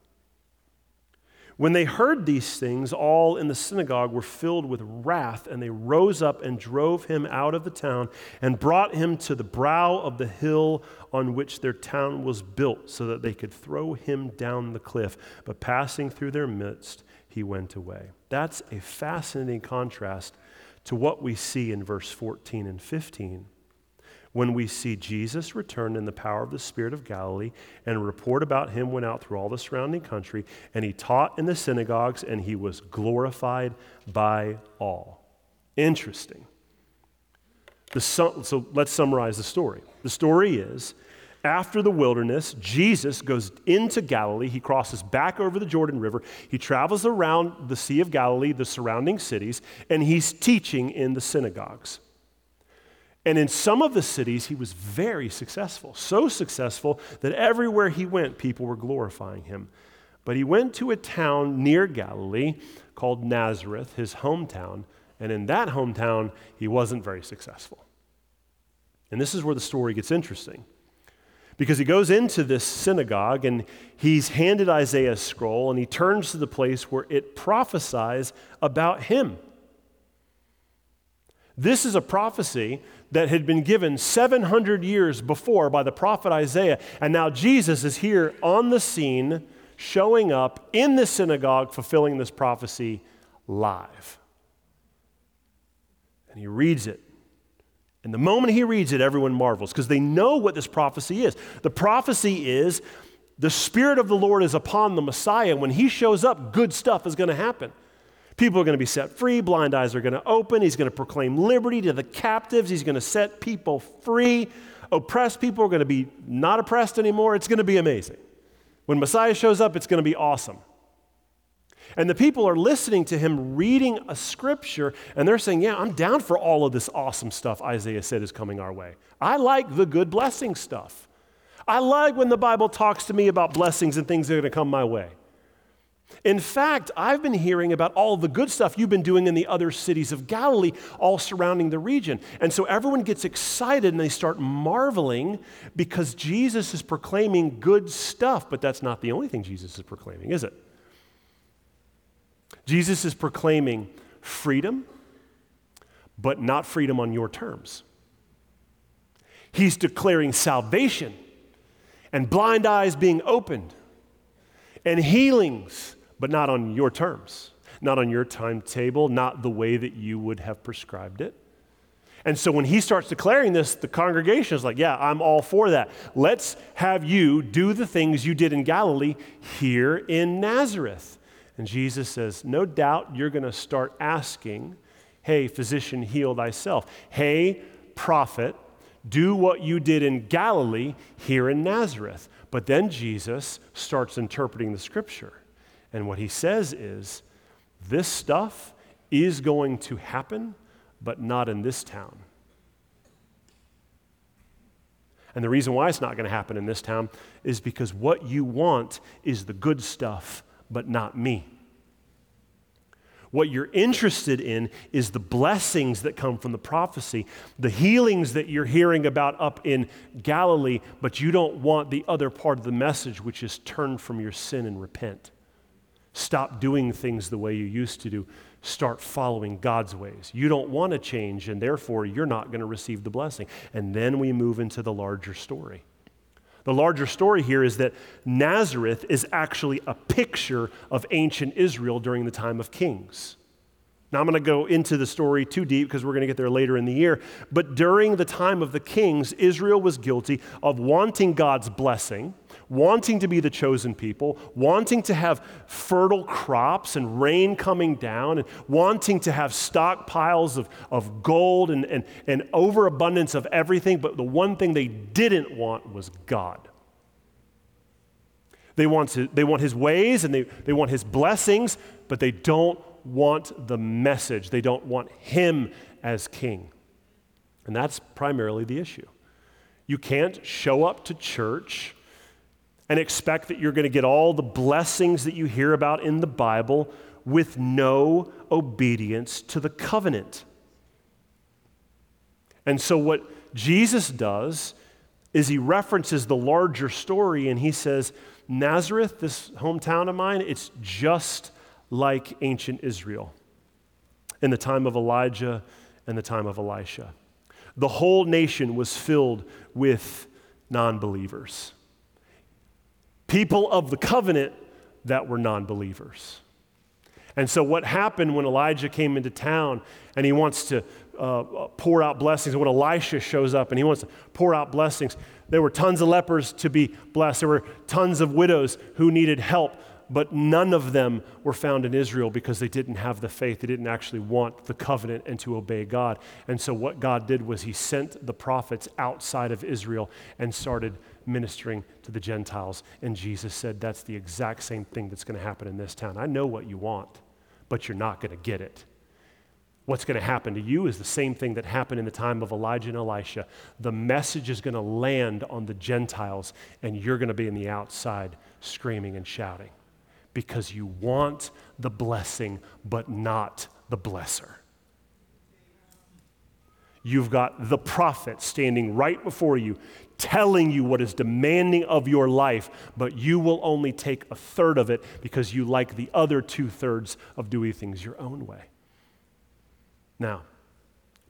When 1.56 1.72
they 1.72 1.84
heard 1.84 2.26
these 2.26 2.58
things, 2.58 2.92
all 2.92 3.38
in 3.38 3.48
the 3.48 3.54
synagogue 3.54 4.12
were 4.12 4.20
filled 4.20 4.66
with 4.66 4.82
wrath, 4.82 5.46
and 5.46 5.62
they 5.62 5.70
rose 5.70 6.20
up 6.20 6.42
and 6.42 6.58
drove 6.58 7.06
him 7.06 7.24
out 7.26 7.54
of 7.54 7.64
the 7.64 7.70
town 7.70 8.10
and 8.42 8.58
brought 8.58 8.94
him 8.94 9.16
to 9.18 9.34
the 9.34 9.44
brow 9.44 9.96
of 9.96 10.18
the 10.18 10.26
hill 10.26 10.84
on 11.14 11.34
which 11.34 11.60
their 11.60 11.72
town 11.72 12.24
was 12.24 12.42
built, 12.42 12.90
so 12.90 13.06
that 13.06 13.22
they 13.22 13.32
could 13.32 13.54
throw 13.54 13.94
him 13.94 14.28
down 14.36 14.74
the 14.74 14.78
cliff. 14.78 15.16
But 15.46 15.60
passing 15.60 16.10
through 16.10 16.32
their 16.32 16.46
midst, 16.46 17.04
he 17.26 17.42
went 17.42 17.74
away. 17.74 18.10
That's 18.28 18.62
a 18.70 18.78
fascinating 18.78 19.62
contrast 19.62 20.36
to 20.84 20.94
what 20.94 21.22
we 21.22 21.34
see 21.34 21.72
in 21.72 21.82
verse 21.82 22.10
14 22.10 22.66
and 22.66 22.82
15 22.82 23.46
when 24.36 24.52
we 24.52 24.66
see 24.66 24.96
Jesus 24.96 25.54
return 25.54 25.96
in 25.96 26.04
the 26.04 26.12
power 26.12 26.42
of 26.42 26.50
the 26.50 26.58
Spirit 26.58 26.92
of 26.92 27.04
Galilee, 27.04 27.52
and 27.86 27.96
a 27.96 27.98
report 27.98 28.42
about 28.42 28.68
him 28.68 28.92
went 28.92 29.06
out 29.06 29.22
through 29.22 29.38
all 29.38 29.48
the 29.48 29.56
surrounding 29.56 30.02
country, 30.02 30.44
and 30.74 30.84
he 30.84 30.92
taught 30.92 31.38
in 31.38 31.46
the 31.46 31.56
synagogues, 31.56 32.22
and 32.22 32.42
he 32.42 32.54
was 32.54 32.82
glorified 32.82 33.74
by 34.12 34.58
all. 34.78 35.24
Interesting. 35.74 36.46
So 37.96 38.66
let's 38.74 38.92
summarize 38.92 39.38
the 39.38 39.42
story. 39.42 39.80
The 40.02 40.10
story 40.10 40.56
is 40.56 40.92
after 41.42 41.80
the 41.80 41.90
wilderness, 41.90 42.54
Jesus 42.60 43.22
goes 43.22 43.52
into 43.64 44.02
Galilee. 44.02 44.48
He 44.48 44.60
crosses 44.60 45.02
back 45.02 45.40
over 45.40 45.58
the 45.58 45.64
Jordan 45.64 45.98
River. 45.98 46.22
He 46.50 46.58
travels 46.58 47.06
around 47.06 47.70
the 47.70 47.76
Sea 47.76 48.00
of 48.00 48.10
Galilee, 48.10 48.52
the 48.52 48.66
surrounding 48.66 49.18
cities, 49.18 49.62
and 49.88 50.02
he's 50.02 50.34
teaching 50.34 50.90
in 50.90 51.14
the 51.14 51.22
synagogues. 51.22 52.00
And 53.26 53.36
in 53.38 53.48
some 53.48 53.82
of 53.82 53.92
the 53.92 54.02
cities, 54.02 54.46
he 54.46 54.54
was 54.54 54.72
very 54.72 55.28
successful, 55.28 55.92
so 55.94 56.28
successful 56.28 57.00
that 57.22 57.32
everywhere 57.32 57.88
he 57.88 58.06
went, 58.06 58.38
people 58.38 58.66
were 58.66 58.76
glorifying 58.76 59.42
him. 59.42 59.68
But 60.24 60.36
he 60.36 60.44
went 60.44 60.74
to 60.74 60.92
a 60.92 60.96
town 60.96 61.64
near 61.64 61.88
Galilee 61.88 62.54
called 62.94 63.24
Nazareth, 63.24 63.96
his 63.96 64.14
hometown, 64.14 64.84
and 65.18 65.32
in 65.32 65.46
that 65.46 65.70
hometown, 65.70 66.30
he 66.56 66.68
wasn't 66.68 67.02
very 67.02 67.22
successful. 67.22 67.84
And 69.10 69.20
this 69.20 69.34
is 69.34 69.42
where 69.42 69.54
the 69.56 69.60
story 69.60 69.92
gets 69.92 70.12
interesting. 70.12 70.64
Because 71.56 71.78
he 71.78 71.84
goes 71.84 72.10
into 72.10 72.44
this 72.44 72.62
synagogue 72.62 73.44
and 73.44 73.64
he's 73.96 74.28
handed 74.28 74.68
Isaiah's 74.68 75.20
scroll 75.20 75.70
and 75.70 75.78
he 75.80 75.86
turns 75.86 76.30
to 76.30 76.36
the 76.36 76.46
place 76.46 76.92
where 76.92 77.06
it 77.08 77.34
prophesies 77.34 78.32
about 78.62 79.04
him. 79.04 79.38
This 81.56 81.86
is 81.86 81.94
a 81.94 82.02
prophecy 82.02 82.82
that 83.12 83.28
had 83.28 83.46
been 83.46 83.62
given 83.62 83.98
700 83.98 84.84
years 84.84 85.22
before 85.22 85.70
by 85.70 85.82
the 85.82 85.92
prophet 85.92 86.32
Isaiah. 86.32 86.78
And 87.00 87.12
now 87.12 87.30
Jesus 87.30 87.84
is 87.84 87.98
here 87.98 88.34
on 88.42 88.70
the 88.70 88.80
scene, 88.80 89.46
showing 89.76 90.32
up 90.32 90.68
in 90.72 90.96
the 90.96 91.06
synagogue, 91.06 91.72
fulfilling 91.72 92.18
this 92.18 92.30
prophecy 92.30 93.02
live. 93.46 94.18
And 96.30 96.40
he 96.40 96.46
reads 96.46 96.86
it. 96.86 97.00
And 98.04 98.14
the 98.14 98.18
moment 98.18 98.52
he 98.52 98.62
reads 98.62 98.92
it, 98.92 99.00
everyone 99.00 99.32
marvels 99.32 99.72
because 99.72 99.88
they 99.88 99.98
know 99.98 100.36
what 100.36 100.54
this 100.54 100.68
prophecy 100.68 101.24
is. 101.24 101.36
The 101.62 101.70
prophecy 101.70 102.48
is 102.48 102.80
the 103.38 103.50
Spirit 103.50 103.98
of 103.98 104.08
the 104.08 104.16
Lord 104.16 104.42
is 104.42 104.54
upon 104.54 104.94
the 104.94 105.02
Messiah. 105.02 105.56
When 105.56 105.70
he 105.70 105.88
shows 105.88 106.24
up, 106.24 106.52
good 106.52 106.72
stuff 106.72 107.06
is 107.06 107.14
going 107.14 107.28
to 107.28 107.34
happen. 107.34 107.72
People 108.36 108.60
are 108.60 108.64
going 108.64 108.74
to 108.74 108.78
be 108.78 108.86
set 108.86 109.10
free, 109.10 109.40
blind 109.40 109.74
eyes 109.74 109.94
are 109.94 110.00
going 110.00 110.12
to 110.12 110.22
open. 110.24 110.60
He's 110.60 110.76
going 110.76 110.90
to 110.90 110.94
proclaim 110.94 111.38
liberty 111.38 111.80
to 111.82 111.92
the 111.92 112.02
captives, 112.02 112.68
he's 112.68 112.82
going 112.82 112.94
to 112.94 113.00
set 113.00 113.40
people 113.40 113.80
free. 113.80 114.48
Oppressed 114.92 115.40
people 115.40 115.64
are 115.64 115.68
going 115.68 115.80
to 115.80 115.84
be 115.84 116.06
not 116.28 116.60
oppressed 116.60 116.98
anymore. 116.98 117.34
It's 117.34 117.48
going 117.48 117.58
to 117.58 117.64
be 117.64 117.76
amazing. 117.76 118.18
When 118.84 119.00
Messiah 119.00 119.34
shows 119.34 119.60
up, 119.60 119.74
it's 119.74 119.88
going 119.88 119.98
to 119.98 120.08
be 120.08 120.14
awesome. 120.14 120.58
And 121.96 122.08
the 122.10 122.14
people 122.14 122.48
are 122.48 122.56
listening 122.56 123.04
to 123.06 123.18
him 123.18 123.56
reading 123.56 123.98
a 124.08 124.16
scripture, 124.16 124.92
and 125.14 125.26
they're 125.26 125.38
saying, 125.38 125.62
Yeah, 125.62 125.76
I'm 125.76 125.92
down 125.92 126.20
for 126.20 126.38
all 126.38 126.66
of 126.66 126.72
this 126.72 126.88
awesome 126.94 127.30
stuff 127.30 127.62
Isaiah 127.62 128.02
said 128.02 128.22
is 128.22 128.32
coming 128.32 128.60
our 128.60 128.72
way. 128.72 128.94
I 129.20 129.36
like 129.36 129.74
the 129.74 129.86
good 129.86 130.10
blessing 130.10 130.54
stuff. 130.54 131.08
I 131.66 131.80
like 131.80 132.16
when 132.16 132.28
the 132.28 132.36
Bible 132.36 132.68
talks 132.68 133.06
to 133.06 133.12
me 133.12 133.28
about 133.28 133.54
blessings 133.54 133.96
and 133.96 134.06
things 134.06 134.28
that 134.28 134.34
are 134.34 134.40
going 134.40 134.50
to 134.50 134.54
come 134.54 134.68
my 134.68 134.84
way. 134.84 135.08
In 136.24 136.38
fact, 136.38 136.90
I've 136.96 137.22
been 137.22 137.34
hearing 137.34 137.72
about 137.72 137.92
all 137.94 138.16
the 138.16 138.28
good 138.28 138.50
stuff 138.50 138.78
you've 138.78 138.88
been 138.88 139.02
doing 139.02 139.26
in 139.26 139.34
the 139.34 139.46
other 139.46 139.70
cities 139.70 140.12
of 140.12 140.26
Galilee, 140.26 140.72
all 140.98 141.18
surrounding 141.18 141.70
the 141.70 141.78
region. 141.78 142.20
And 142.40 142.52
so 142.52 142.64
everyone 142.64 143.02
gets 143.02 143.24
excited 143.24 143.92
and 143.92 144.00
they 144.00 144.08
start 144.08 144.38
marveling 144.38 145.40
because 145.74 146.14
Jesus 146.14 146.74
is 146.74 146.82
proclaiming 146.82 147.58
good 147.60 147.90
stuff. 147.90 148.48
But 148.48 148.60
that's 148.60 148.82
not 148.82 149.00
the 149.00 149.12
only 149.12 149.28
thing 149.28 149.42
Jesus 149.42 149.76
is 149.76 149.82
proclaiming, 149.82 150.30
is 150.30 150.44
it? 150.44 150.52
Jesus 152.66 153.04
is 153.04 153.14
proclaiming 153.14 153.88
freedom, 154.20 154.86
but 156.18 156.40
not 156.40 156.66
freedom 156.66 157.00
on 157.00 157.12
your 157.12 157.28
terms. 157.28 157.82
He's 159.50 159.76
declaring 159.76 160.32
salvation 160.32 161.14
and 162.12 162.30
blind 162.30 162.64
eyes 162.64 162.94
being 162.94 163.22
opened 163.24 163.74
and 164.84 165.00
healings 165.00 165.95
but 166.18 166.30
not 166.30 166.50
on 166.50 166.74
your 166.74 166.90
terms, 166.90 167.50
not 167.80 167.98
on 167.98 168.08
your 168.10 168.24
timetable, 168.24 169.08
not 169.08 169.42
the 169.42 169.50
way 169.50 169.76
that 169.76 169.94
you 169.94 170.18
would 170.18 170.40
have 170.40 170.62
prescribed 170.62 171.20
it. 171.20 171.34
And 172.26 172.36
so 172.36 172.50
when 172.50 172.64
he 172.64 172.80
starts 172.80 173.08
declaring 173.08 173.52
this, 173.52 173.76
the 173.76 173.86
congregation 173.86 174.56
is 174.56 174.64
like, 174.64 174.78
Yeah, 174.78 174.96
I'm 174.96 175.22
all 175.22 175.42
for 175.42 175.70
that. 175.70 175.90
Let's 176.16 176.56
have 176.74 177.04
you 177.04 177.40
do 177.40 177.72
the 177.72 177.86
things 177.86 178.26
you 178.26 178.34
did 178.34 178.52
in 178.52 178.64
Galilee 178.64 179.14
here 179.60 179.96
in 179.96 180.40
Nazareth. 180.40 181.18
And 181.56 181.68
Jesus 181.68 182.08
says, 182.08 182.44
No 182.44 182.66
doubt 182.66 183.14
you're 183.14 183.30
going 183.30 183.44
to 183.44 183.52
start 183.52 183.94
asking, 184.00 184.76
Hey, 185.22 185.46
physician, 185.46 186.02
heal 186.02 186.34
thyself. 186.34 186.86
Hey, 187.10 187.62
prophet, 187.94 188.56
do 189.08 189.36
what 189.36 189.62
you 189.62 189.78
did 189.78 190.02
in 190.02 190.26
Galilee 190.26 190.96
here 191.16 191.48
in 191.48 191.62
Nazareth. 191.62 192.28
But 192.50 192.66
then 192.66 192.90
Jesus 192.90 193.60
starts 193.72 194.18
interpreting 194.18 194.72
the 194.72 194.78
scripture. 194.80 195.32
And 195.92 196.06
what 196.06 196.18
he 196.18 196.28
says 196.28 196.72
is 196.72 197.22
this 197.88 198.08
stuff 198.08 198.74
is 199.10 199.40
going 199.40 199.78
to 199.78 199.96
happen, 199.96 200.54
but 201.00 201.20
not 201.20 201.48
in 201.48 201.62
this 201.62 201.84
town. 201.84 202.18
And 205.34 205.44
the 205.44 205.50
reason 205.50 205.74
why 205.74 205.88
it's 205.88 206.00
not 206.00 206.16
going 206.16 206.24
to 206.24 206.30
happen 206.30 206.56
in 206.56 206.64
this 206.64 206.80
town 206.80 207.10
is 207.44 207.60
because 207.60 207.92
what 207.92 208.24
you 208.24 208.42
want 208.42 209.00
is 209.22 209.44
the 209.44 209.52
good 209.52 209.82
stuff, 209.82 210.42
but 210.70 210.88
not 210.88 211.16
me. 211.16 211.44
What 213.32 213.50
you're 213.50 213.68
interested 213.72 214.40
in 214.40 214.70
is 214.92 215.10
the 215.10 215.20
blessings 215.20 216.02
that 216.02 216.16
come 216.16 216.38
from 216.38 216.52
the 216.52 216.58
prophecy, 216.58 217.26
the 217.58 217.68
healings 217.68 218.32
that 218.32 218.48
you're 218.48 218.64
hearing 218.64 219.04
about 219.04 219.38
up 219.38 219.60
in 219.64 219.90
Galilee, 220.22 220.80
but 221.02 221.20
you 221.20 221.32
don't 221.32 221.56
want 221.56 221.90
the 221.90 222.02
other 222.08 222.30
part 222.30 222.58
of 222.58 222.64
the 222.64 222.72
message, 222.72 223.20
which 223.20 223.42
is 223.42 223.58
turn 223.58 223.98
from 223.98 224.20
your 224.20 224.32
sin 224.32 224.64
and 224.64 224.80
repent. 224.80 225.32
Stop 226.16 226.60
doing 226.60 226.94
things 226.94 227.28
the 227.28 227.36
way 227.36 227.54
you 227.54 227.66
used 227.66 228.00
to 228.00 228.08
do. 228.08 228.26
Start 228.62 229.02
following 229.02 229.58
God's 229.58 229.94
ways. 229.94 230.30
You 230.32 230.48
don't 230.48 230.70
want 230.70 230.92
to 230.92 230.98
change, 230.98 231.50
and 231.50 231.60
therefore 231.60 232.06
you're 232.06 232.24
not 232.24 232.46
going 232.46 232.60
to 232.60 232.66
receive 232.66 233.04
the 233.04 233.10
blessing. 233.10 233.48
And 233.74 233.92
then 233.92 234.18
we 234.18 234.32
move 234.32 234.58
into 234.58 234.80
the 234.80 234.94
larger 234.94 235.34
story. 235.34 235.82
The 236.64 236.72
larger 236.72 237.04
story 237.04 237.42
here 237.42 237.62
is 237.62 237.76
that 237.76 237.92
Nazareth 238.24 239.04
is 239.10 239.26
actually 239.30 239.82
a 239.86 239.92
picture 239.92 240.70
of 240.90 241.04
ancient 241.10 241.52
Israel 241.54 242.00
during 242.00 242.24
the 242.24 242.30
time 242.30 242.60
of 242.60 242.70
kings. 242.70 243.36
Now, 244.10 244.20
I'm 244.20 244.26
going 244.26 244.32
to 244.34 244.40
go 244.40 244.64
into 244.64 244.96
the 244.96 245.06
story 245.06 245.44
too 245.44 245.66
deep 245.66 245.86
because 245.86 246.02
we're 246.02 246.12
going 246.12 246.22
to 246.22 246.26
get 246.26 246.38
there 246.38 246.48
later 246.48 246.78
in 246.78 246.86
the 246.86 246.94
year. 246.94 247.20
But 247.52 247.74
during 247.74 248.16
the 248.16 248.24
time 248.24 248.62
of 248.62 248.72
the 248.72 248.80
kings, 248.80 249.34
Israel 249.34 249.82
was 249.82 249.98
guilty 249.98 250.40
of 250.62 250.78
wanting 250.78 251.34
God's 251.34 251.68
blessing 251.68 252.32
wanting 252.68 253.18
to 253.20 253.28
be 253.28 253.40
the 253.40 253.50
chosen 253.50 253.94
people, 253.94 254.38
wanting 254.54 255.02
to 255.02 255.14
have 255.14 255.44
fertile 255.66 256.24
crops 256.24 256.96
and 256.96 257.20
rain 257.20 257.56
coming 257.56 257.94
down, 257.96 258.38
and 258.38 258.48
wanting 258.68 259.20
to 259.20 259.32
have 259.32 259.52
stockpiles 259.52 260.56
of, 260.56 260.68
of 260.90 261.22
gold 261.22 261.70
and, 261.70 261.84
and, 261.84 262.04
and 262.26 262.48
overabundance 262.52 263.34
of 263.34 263.46
everything. 263.46 263.98
But 263.98 264.16
the 264.16 264.22
one 264.22 264.56
thing 264.56 264.74
they 264.74 264.88
didn't 264.88 265.56
want 265.56 265.92
was 265.92 266.10
God. 266.26 266.68
They 268.76 268.86
want, 268.86 269.08
to, 269.10 269.28
they 269.32 269.44
want 269.44 269.62
his 269.62 269.74
ways 269.74 270.24
and 270.24 270.34
they, 270.34 270.42
they 270.42 270.74
want 270.74 270.90
his 270.90 271.02
blessings, 271.02 271.78
but 272.08 272.20
they 272.20 272.30
don't 272.30 272.78
want 273.06 273.68
the 273.68 273.78
message. 273.78 274.50
They 274.50 274.60
don't 274.60 274.84
want 274.84 275.10
him 275.12 275.72
as 276.02 276.28
king. 276.28 276.70
And 277.64 277.74
that's 277.74 277.98
primarily 278.14 278.64
the 278.64 278.78
issue. 278.78 279.06
You 279.86 279.98
can't 279.98 280.44
show 280.44 280.84
up 280.84 281.04
to 281.06 281.14
church 281.14 281.95
and 282.88 282.98
expect 282.98 283.48
that 283.48 283.58
you're 283.58 283.72
going 283.72 283.84
to 283.84 283.88
get 283.88 284.04
all 284.04 284.32
the 284.32 284.42
blessings 284.42 285.24
that 285.24 285.34
you 285.34 285.46
hear 285.46 285.72
about 285.72 286.02
in 286.02 286.20
the 286.20 286.26
Bible 286.26 286.92
with 287.24 287.58
no 287.58 288.32
obedience 288.50 289.42
to 289.42 289.60
the 289.60 289.70
covenant. 289.70 290.44
And 292.64 292.80
so, 292.80 292.96
what 292.96 293.54
Jesus 293.54 294.08
does 294.08 294.74
is 295.32 295.48
he 295.48 295.58
references 295.58 296.26
the 296.26 296.36
larger 296.36 296.88
story 296.88 297.48
and 297.48 297.58
he 297.58 297.72
says, 297.72 298.12
Nazareth, 298.48 299.20
this 299.20 299.50
hometown 299.50 300.08
of 300.08 300.14
mine, 300.14 300.40
it's 300.40 300.70
just 300.80 301.50
like 301.90 302.36
ancient 302.40 302.80
Israel 302.82 303.34
in 304.42 304.50
the 304.50 304.56
time 304.56 304.86
of 304.86 304.96
Elijah 304.96 305.62
and 306.06 306.16
the 306.16 306.22
time 306.22 306.46
of 306.46 306.58
Elisha. 306.58 307.12
The 307.76 307.88
whole 307.88 308.24
nation 308.24 308.76
was 308.76 308.96
filled 308.96 309.44
with 309.74 310.26
non 310.70 310.98
believers, 310.98 311.72
people 313.26 313.70
of 313.70 313.90
the 313.90 313.96
covenant 313.96 314.52
that 315.04 315.28
were 315.28 315.38
non 315.38 315.64
believers. 315.64 316.40
And 317.36 317.50
so, 317.50 317.62
what 317.62 317.84
happened 317.84 318.34
when 318.34 318.46
Elijah 318.46 318.88
came 318.88 319.16
into 319.16 319.30
town 319.30 319.82
and 320.16 320.24
he 320.24 320.32
wants 320.32 320.68
to 320.68 320.82
uh, 321.18 321.42
pour 321.76 322.02
out 322.02 322.18
blessings, 322.18 322.56
when 322.56 322.66
Elisha 322.66 323.20
shows 323.20 323.54
up 323.54 323.70
and 323.70 323.78
he 323.78 323.84
wants 323.84 324.00
to 324.00 324.08
pour 324.32 324.54
out 324.54 324.72
blessings, 324.72 325.16
there 325.48 325.60
were 325.60 325.70
tons 325.70 326.00
of 326.00 326.08
lepers 326.08 326.54
to 326.54 326.70
be 326.70 326.94
blessed. 327.12 327.40
There 327.40 327.48
were 327.48 327.64
tons 327.86 328.22
of 328.22 328.32
widows 328.32 328.78
who 328.94 329.10
needed 329.10 329.38
help, 329.38 329.74
but 330.08 330.32
none 330.32 330.72
of 330.72 330.92
them 330.92 331.22
were 331.44 331.52
found 331.52 331.84
in 331.84 331.92
Israel 331.92 332.30
because 332.30 332.58
they 332.58 332.68
didn't 332.68 332.96
have 332.96 333.20
the 333.20 333.28
faith. 333.28 333.60
They 333.60 333.66
didn't 333.66 333.86
actually 333.86 334.20
want 334.20 334.64
the 334.64 334.74
covenant 334.74 335.24
and 335.26 335.38
to 335.40 335.56
obey 335.56 335.84
God. 335.84 336.18
And 336.48 336.58
so, 336.58 336.72
what 336.72 337.00
God 337.00 337.26
did 337.26 337.42
was 337.42 337.62
He 337.62 337.74
sent 337.74 338.24
the 338.24 338.34
prophets 338.34 338.88
outside 338.96 339.52
of 339.52 339.62
Israel 339.62 340.10
and 340.38 340.54
started 340.54 340.96
ministering 341.26 341.84
to 342.02 342.12
the 342.12 342.20
Gentiles. 342.20 342.82
And 343.02 343.16
Jesus 343.16 343.54
said, 343.54 343.80
That's 343.80 344.02
the 344.02 344.14
exact 344.14 344.62
same 344.62 344.84
thing 344.84 345.08
that's 345.08 345.24
going 345.24 345.38
to 345.38 345.44
happen 345.44 345.68
in 345.68 345.76
this 345.76 345.94
town. 345.94 346.16
I 346.16 346.26
know 346.26 346.46
what 346.46 346.68
you 346.68 346.78
want 346.78 347.20
but 347.68 347.88
you're 347.88 347.96
not 347.96 348.20
going 348.20 348.30
to 348.30 348.42
get 348.42 348.60
it. 348.60 348.84
What's 349.86 350.04
going 350.04 350.18
to 350.18 350.24
happen 350.24 350.54
to 350.54 350.60
you 350.60 350.88
is 350.88 350.98
the 350.98 351.04
same 351.04 351.34
thing 351.34 351.54
that 351.54 351.64
happened 351.64 352.00
in 352.00 352.04
the 352.04 352.10
time 352.10 352.42
of 352.42 352.50
Elijah 352.50 352.88
and 352.88 352.96
Elisha. 352.96 353.46
The 353.78 353.92
message 353.92 354.50
is 354.50 354.60
going 354.60 354.74
to 354.74 354.80
land 354.80 355.44
on 355.48 355.66
the 355.66 355.74
Gentiles, 355.74 356.54
and 356.82 356.96
you're 356.96 357.18
going 357.18 357.28
to 357.28 357.34
be 357.34 357.46
in 357.46 357.54
the 357.54 357.68
outside 357.68 358.36
screaming 358.60 359.16
and 359.16 359.26
shouting 359.26 359.70
because 360.34 360.74
you 360.74 360.86
want 360.86 361.50
the 361.78 361.88
blessing, 361.88 362.58
but 362.84 363.08
not 363.08 363.68
the 363.88 363.96
blesser. 363.96 364.56
You've 367.04 367.30
got 367.30 367.68
the 367.68 367.78
prophet 367.78 368.42
standing 368.42 368.96
right 368.96 369.22
before 369.22 369.56
you, 369.56 369.78
telling 370.18 370.70
you 370.70 370.84
what 370.84 371.00
is 371.00 371.14
demanding 371.14 371.84
of 371.84 372.08
your 372.08 372.28
life, 372.28 372.70
but 372.96 373.18
you 373.18 373.38
will 373.38 373.60
only 373.62 373.92
take 373.92 374.24
a 374.30 374.34
third 374.34 374.78
of 374.78 374.90
it 374.90 375.02
because 375.20 375.54
you 375.54 375.64
like 375.64 375.96
the 375.96 376.10
other 376.14 376.40
two 376.40 376.68
thirds 376.68 377.16
of 377.36 377.50
doing 377.50 377.72
things 377.72 378.04
your 378.04 378.18
own 378.20 378.46
way. 378.46 378.64
Now, 380.18 380.42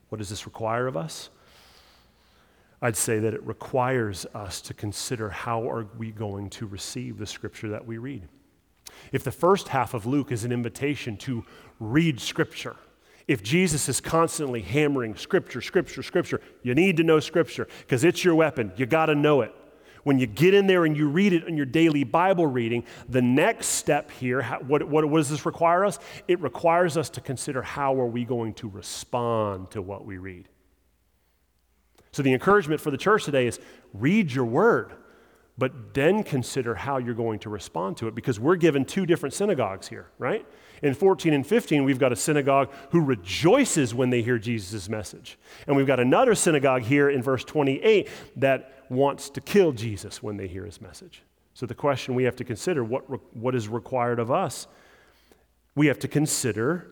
what 0.08 0.18
does 0.18 0.28
this 0.28 0.46
require 0.46 0.86
of 0.86 0.96
us? 0.96 1.30
I'd 2.80 2.96
say 2.96 3.18
that 3.18 3.34
it 3.34 3.42
requires 3.44 4.26
us 4.34 4.60
to 4.62 4.74
consider 4.74 5.30
how 5.30 5.68
are 5.68 5.86
we 5.98 6.12
going 6.12 6.50
to 6.50 6.66
receive 6.66 7.18
the 7.18 7.26
scripture 7.26 7.68
that 7.70 7.86
we 7.86 7.98
read. 7.98 8.28
If 9.12 9.24
the 9.24 9.32
first 9.32 9.68
half 9.68 9.94
of 9.94 10.06
Luke 10.06 10.30
is 10.30 10.44
an 10.44 10.52
invitation 10.52 11.16
to 11.18 11.44
read 11.80 12.20
scripture, 12.20 12.76
if 13.28 13.42
Jesus 13.42 13.88
is 13.88 14.00
constantly 14.00 14.62
hammering 14.62 15.16
scripture, 15.16 15.60
scripture, 15.60 16.02
scripture, 16.02 16.40
you 16.62 16.74
need 16.74 16.96
to 16.98 17.02
know 17.02 17.18
scripture 17.20 17.66
because 17.80 18.04
it's 18.04 18.24
your 18.24 18.34
weapon. 18.34 18.72
You 18.76 18.86
got 18.86 19.06
to 19.06 19.14
know 19.14 19.40
it. 19.40 19.52
When 20.04 20.20
you 20.20 20.28
get 20.28 20.54
in 20.54 20.68
there 20.68 20.84
and 20.84 20.96
you 20.96 21.08
read 21.08 21.32
it 21.32 21.48
in 21.48 21.56
your 21.56 21.66
daily 21.66 22.04
Bible 22.04 22.46
reading, 22.46 22.84
the 23.08 23.20
next 23.22 23.66
step 23.66 24.12
here, 24.12 24.44
what, 24.64 24.84
what, 24.88 25.04
what 25.04 25.18
does 25.18 25.28
this 25.28 25.44
require 25.44 25.84
us? 25.84 25.98
It 26.28 26.40
requires 26.40 26.96
us 26.96 27.10
to 27.10 27.20
consider 27.20 27.60
how 27.60 28.00
are 28.00 28.06
we 28.06 28.24
going 28.24 28.54
to 28.54 28.68
respond 28.68 29.72
to 29.72 29.82
what 29.82 30.06
we 30.06 30.18
read. 30.18 30.48
So 32.12 32.22
the 32.22 32.32
encouragement 32.32 32.80
for 32.80 32.92
the 32.92 32.96
church 32.96 33.24
today 33.24 33.48
is 33.48 33.58
read 33.92 34.30
your 34.30 34.44
word, 34.44 34.92
but 35.58 35.92
then 35.92 36.22
consider 36.22 36.76
how 36.76 36.98
you're 36.98 37.12
going 37.12 37.40
to 37.40 37.50
respond 37.50 37.96
to 37.96 38.06
it 38.06 38.14
because 38.14 38.38
we're 38.38 38.56
given 38.56 38.84
two 38.84 39.06
different 39.06 39.34
synagogues 39.34 39.88
here, 39.88 40.06
right? 40.18 40.46
In 40.82 40.94
14 40.94 41.32
and 41.32 41.46
15, 41.46 41.84
we've 41.84 41.98
got 41.98 42.12
a 42.12 42.16
synagogue 42.16 42.70
who 42.90 43.00
rejoices 43.00 43.94
when 43.94 44.10
they 44.10 44.22
hear 44.22 44.38
Jesus' 44.38 44.88
message. 44.88 45.38
And 45.66 45.76
we've 45.76 45.86
got 45.86 46.00
another 46.00 46.34
synagogue 46.34 46.82
here 46.82 47.08
in 47.08 47.22
verse 47.22 47.44
28 47.44 48.08
that 48.36 48.84
wants 48.88 49.30
to 49.30 49.40
kill 49.40 49.72
Jesus 49.72 50.22
when 50.22 50.36
they 50.36 50.46
hear 50.46 50.64
his 50.64 50.80
message. 50.80 51.22
So 51.54 51.66
the 51.66 51.74
question 51.74 52.14
we 52.14 52.24
have 52.24 52.36
to 52.36 52.44
consider 52.44 52.84
what, 52.84 53.04
what 53.34 53.54
is 53.54 53.68
required 53.68 54.18
of 54.18 54.30
us? 54.30 54.66
We 55.74 55.86
have 55.86 55.98
to 56.00 56.08
consider 56.08 56.90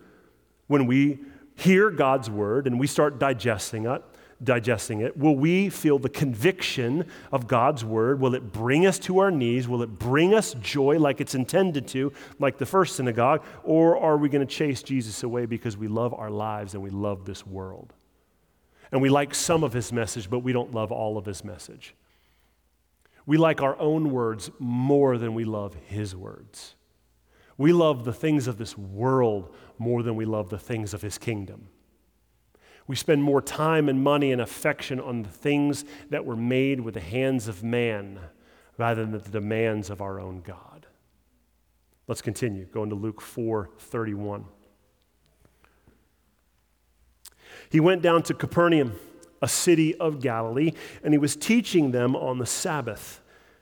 when 0.67 0.87
we 0.87 1.19
hear 1.55 1.89
God's 1.89 2.29
word 2.29 2.67
and 2.67 2.79
we 2.79 2.87
start 2.87 3.19
digesting 3.19 3.85
it, 3.85 4.03
digesting 4.43 5.01
it? 5.01 5.17
Will 5.17 5.35
we 5.35 5.69
feel 5.69 5.97
the 5.97 6.09
conviction 6.09 7.05
of 7.31 7.47
God's 7.47 7.85
word? 7.85 8.19
Will 8.19 8.35
it 8.35 8.51
bring 8.51 8.85
us 8.85 8.99
to 8.99 9.19
our 9.19 9.31
knees? 9.31 9.67
Will 9.67 9.81
it 9.81 9.97
bring 9.97 10.33
us 10.33 10.53
joy 10.55 10.99
like 10.99 11.21
it's 11.21 11.35
intended 11.35 11.87
to, 11.89 12.11
like 12.39 12.57
the 12.57 12.65
first 12.65 12.95
synagogue? 12.95 13.43
Or 13.63 13.97
are 13.97 14.17
we 14.17 14.29
going 14.29 14.45
to 14.45 14.53
chase 14.53 14.83
Jesus 14.83 15.23
away 15.23 15.45
because 15.45 15.77
we 15.77 15.87
love 15.87 16.13
our 16.13 16.29
lives 16.29 16.73
and 16.73 16.83
we 16.83 16.89
love 16.89 17.25
this 17.25 17.45
world? 17.45 17.93
And 18.91 19.01
we 19.01 19.09
like 19.09 19.33
some 19.33 19.63
of 19.63 19.73
his 19.73 19.91
message, 19.91 20.29
but 20.29 20.39
we 20.39 20.53
don't 20.53 20.73
love 20.73 20.91
all 20.91 21.17
of 21.17 21.25
his 21.25 21.43
message. 21.43 21.95
We 23.25 23.37
like 23.37 23.61
our 23.61 23.77
own 23.79 24.11
words 24.11 24.51
more 24.59 25.17
than 25.17 25.33
we 25.33 25.45
love 25.45 25.75
his 25.87 26.15
words. 26.15 26.75
We 27.57 27.73
love 27.73 28.03
the 28.03 28.13
things 28.13 28.47
of 28.47 28.57
this 28.57 28.77
world 28.77 29.53
more 29.77 30.03
than 30.03 30.15
we 30.15 30.25
love 30.25 30.49
the 30.49 30.59
things 30.59 30.93
of 30.93 31.01
his 31.01 31.17
kingdom. 31.17 31.69
We 32.87 32.95
spend 32.95 33.23
more 33.23 33.41
time 33.41 33.89
and 33.89 34.03
money 34.03 34.31
and 34.31 34.41
affection 34.41 34.99
on 34.99 35.23
the 35.23 35.29
things 35.29 35.85
that 36.09 36.25
were 36.25 36.35
made 36.35 36.79
with 36.81 36.93
the 36.93 36.99
hands 36.99 37.47
of 37.47 37.63
man 37.63 38.19
rather 38.77 39.03
than 39.05 39.13
the 39.13 39.29
demands 39.29 39.89
of 39.89 40.01
our 40.01 40.19
own 40.19 40.41
God. 40.41 40.85
Let's 42.07 42.21
continue. 42.21 42.65
Going 42.65 42.89
to 42.89 42.95
Luke 42.95 43.21
4 43.21 43.69
31. 43.79 44.45
He 47.69 47.79
went 47.79 48.03
down 48.03 48.21
to 48.23 48.33
Capernaum, 48.33 48.99
a 49.41 49.47
city 49.47 49.95
of 49.95 50.21
Galilee, 50.21 50.73
and 51.03 51.13
he 51.13 51.17
was 51.17 51.35
teaching 51.35 51.91
them 51.91 52.15
on 52.15 52.37
the 52.37 52.45
Sabbath. 52.45 53.21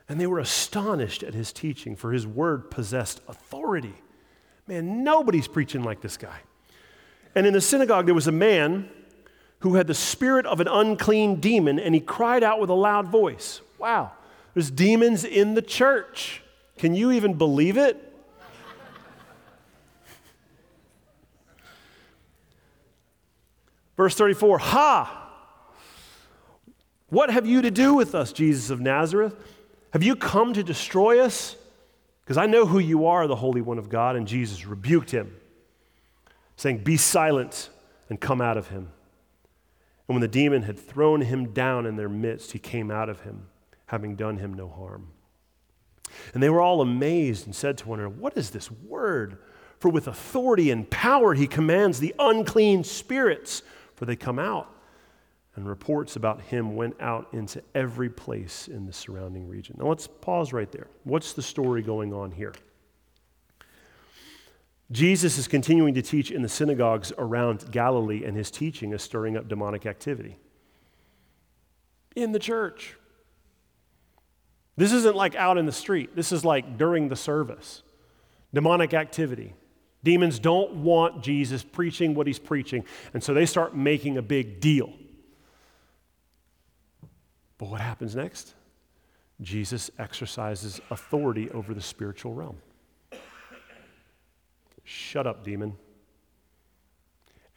And 0.09 0.19
they 0.19 0.27
were 0.27 0.39
astonished 0.39 1.23
at 1.23 1.33
his 1.33 1.53
teaching, 1.53 1.95
for 1.95 2.12
his 2.12 2.27
word 2.27 2.69
possessed 2.69 3.21
authority. 3.29 3.95
Man, 4.67 5.03
nobody's 5.03 5.47
preaching 5.47 5.83
like 5.83 6.01
this 6.01 6.17
guy. 6.17 6.39
And 7.36 7.47
in 7.47 7.53
the 7.53 7.62
synagogue, 7.62 8.05
there 8.05 8.13
was 8.13 8.27
a 8.27 8.31
man 8.33 8.89
who 9.63 9.76
had 9.76 9.88
the 9.88 9.93
spirit 9.93 10.45
of 10.45 10.60
an 10.60 10.67
unclean 10.67 11.39
demon, 11.39 11.80
and 11.80 11.95
he 11.95 12.02
cried 12.02 12.43
out 12.43 12.60
with 12.60 12.69
a 12.69 12.73
loud 12.73 13.08
voice. 13.08 13.62
Wow, 13.80 14.12
there's 14.54 14.69
demons 14.69 15.23
in 15.23 15.54
the 15.54 15.62
church. 15.62 16.41
Can 16.78 16.93
you 16.93 17.13
even 17.13 17.36
believe 17.36 17.78
it? 17.78 18.13
Verse 23.95 24.15
34 24.15 24.58
Ha! 24.60 25.30
What 27.08 27.30
have 27.30 27.45
you 27.45 27.62
to 27.62 27.71
do 27.71 27.93
with 27.93 28.15
us, 28.15 28.34
Jesus 28.34 28.69
of 28.69 28.82
Nazareth? 28.82 29.34
Have 29.93 30.04
you 30.04 30.17
come 30.17 30.54
to 30.56 30.63
destroy 30.63 31.21
us? 31.21 31.56
Because 32.26 32.38
I 32.38 32.47
know 32.47 32.65
who 32.65 32.80
you 32.80 33.06
are, 33.06 33.28
the 33.28 33.36
Holy 33.38 33.62
One 33.62 33.78
of 33.78 33.88
God. 33.88 34.17
And 34.17 34.28
Jesus 34.28 34.65
rebuked 34.65 35.12
him, 35.12 35.34
saying, 36.58 36.80
Be 36.80 36.97
silent 36.97 37.69
and 38.10 38.19
come 38.19 38.41
out 38.41 38.58
of 38.58 38.67
him. 38.67 38.89
And 40.07 40.15
when 40.15 40.21
the 40.21 40.27
demon 40.27 40.63
had 40.63 40.77
thrown 40.77 41.21
him 41.21 41.53
down 41.53 41.85
in 41.85 41.95
their 41.95 42.09
midst, 42.09 42.51
he 42.51 42.59
came 42.59 42.91
out 42.91 43.09
of 43.09 43.21
him, 43.21 43.47
having 43.87 44.15
done 44.15 44.37
him 44.37 44.53
no 44.53 44.67
harm. 44.67 45.09
And 46.33 46.43
they 46.43 46.49
were 46.49 46.61
all 46.61 46.81
amazed 46.81 47.45
and 47.45 47.55
said 47.55 47.77
to 47.79 47.87
one 47.87 47.99
another, 47.99 48.15
What 48.15 48.37
is 48.37 48.49
this 48.51 48.69
word? 48.69 49.37
For 49.79 49.89
with 49.89 50.08
authority 50.08 50.71
and 50.71 50.89
power 50.89 51.33
he 51.33 51.47
commands 51.47 51.99
the 51.99 52.15
unclean 52.19 52.83
spirits, 52.83 53.63
for 53.95 54.06
they 54.06 54.15
come 54.15 54.39
out. 54.39 54.69
And 55.56 55.67
reports 55.67 56.15
about 56.15 56.41
him 56.41 56.75
went 56.75 56.99
out 56.99 57.27
into 57.31 57.62
every 57.75 58.10
place 58.10 58.67
in 58.67 58.85
the 58.85 58.93
surrounding 58.93 59.47
region. 59.47 59.75
Now 59.77 59.87
let's 59.87 60.08
pause 60.08 60.51
right 60.51 60.71
there. 60.71 60.87
What's 61.04 61.33
the 61.33 61.43
story 61.43 61.83
going 61.83 62.12
on 62.12 62.31
here? 62.31 62.54
Jesus 64.92 65.38
is 65.38 65.48
continuing 65.48 65.94
to 65.96 66.02
teach 66.02 66.29
in 66.29 66.42
the 66.42 66.50
synagogues 66.50 67.12
around 67.17 67.71
Galilee, 67.71 68.23
and 68.25 68.38
his 68.38 68.52
teaching 68.52 68.94
is 68.94 69.02
stirring 69.02 69.38
up 69.38 69.48
demonic 69.48 69.86
activity 69.86 70.38
in 72.15 72.31
the 72.31 72.40
church. 72.40 72.96
This 74.75 74.92
isn't 74.92 75.15
like 75.15 75.36
out 75.36 75.58
in 75.58 75.65
the 75.65 75.71
street, 75.71 76.15
this 76.15 76.31
is 76.31 76.44
like 76.44 76.77
during 76.77 77.10
the 77.10 77.15
service. 77.15 77.84
Demonic 78.54 78.94
activity. 78.94 79.54
Demons 80.04 80.38
don't 80.38 80.75
want 80.75 81.23
Jesus 81.23 81.63
preaching 81.63 82.13
what 82.13 82.27
he's 82.27 82.38
preaching, 82.38 82.84
and 83.13 83.23
so 83.23 83.34
they 83.34 83.46
start 83.46 83.75
making 83.75 84.17
a 84.17 84.21
big 84.21 84.60
deal. 84.60 84.94
But 87.58 87.69
what 87.69 87.81
happens 87.81 88.15
next? 88.15 88.54
Jesus 89.42 89.90
exercises 89.98 90.81
authority 90.92 91.50
over 91.52 91.73
the 91.73 91.81
spiritual 91.81 92.34
realm. 92.34 92.58
Shut 94.84 95.25
up, 95.25 95.44
demon, 95.44 95.77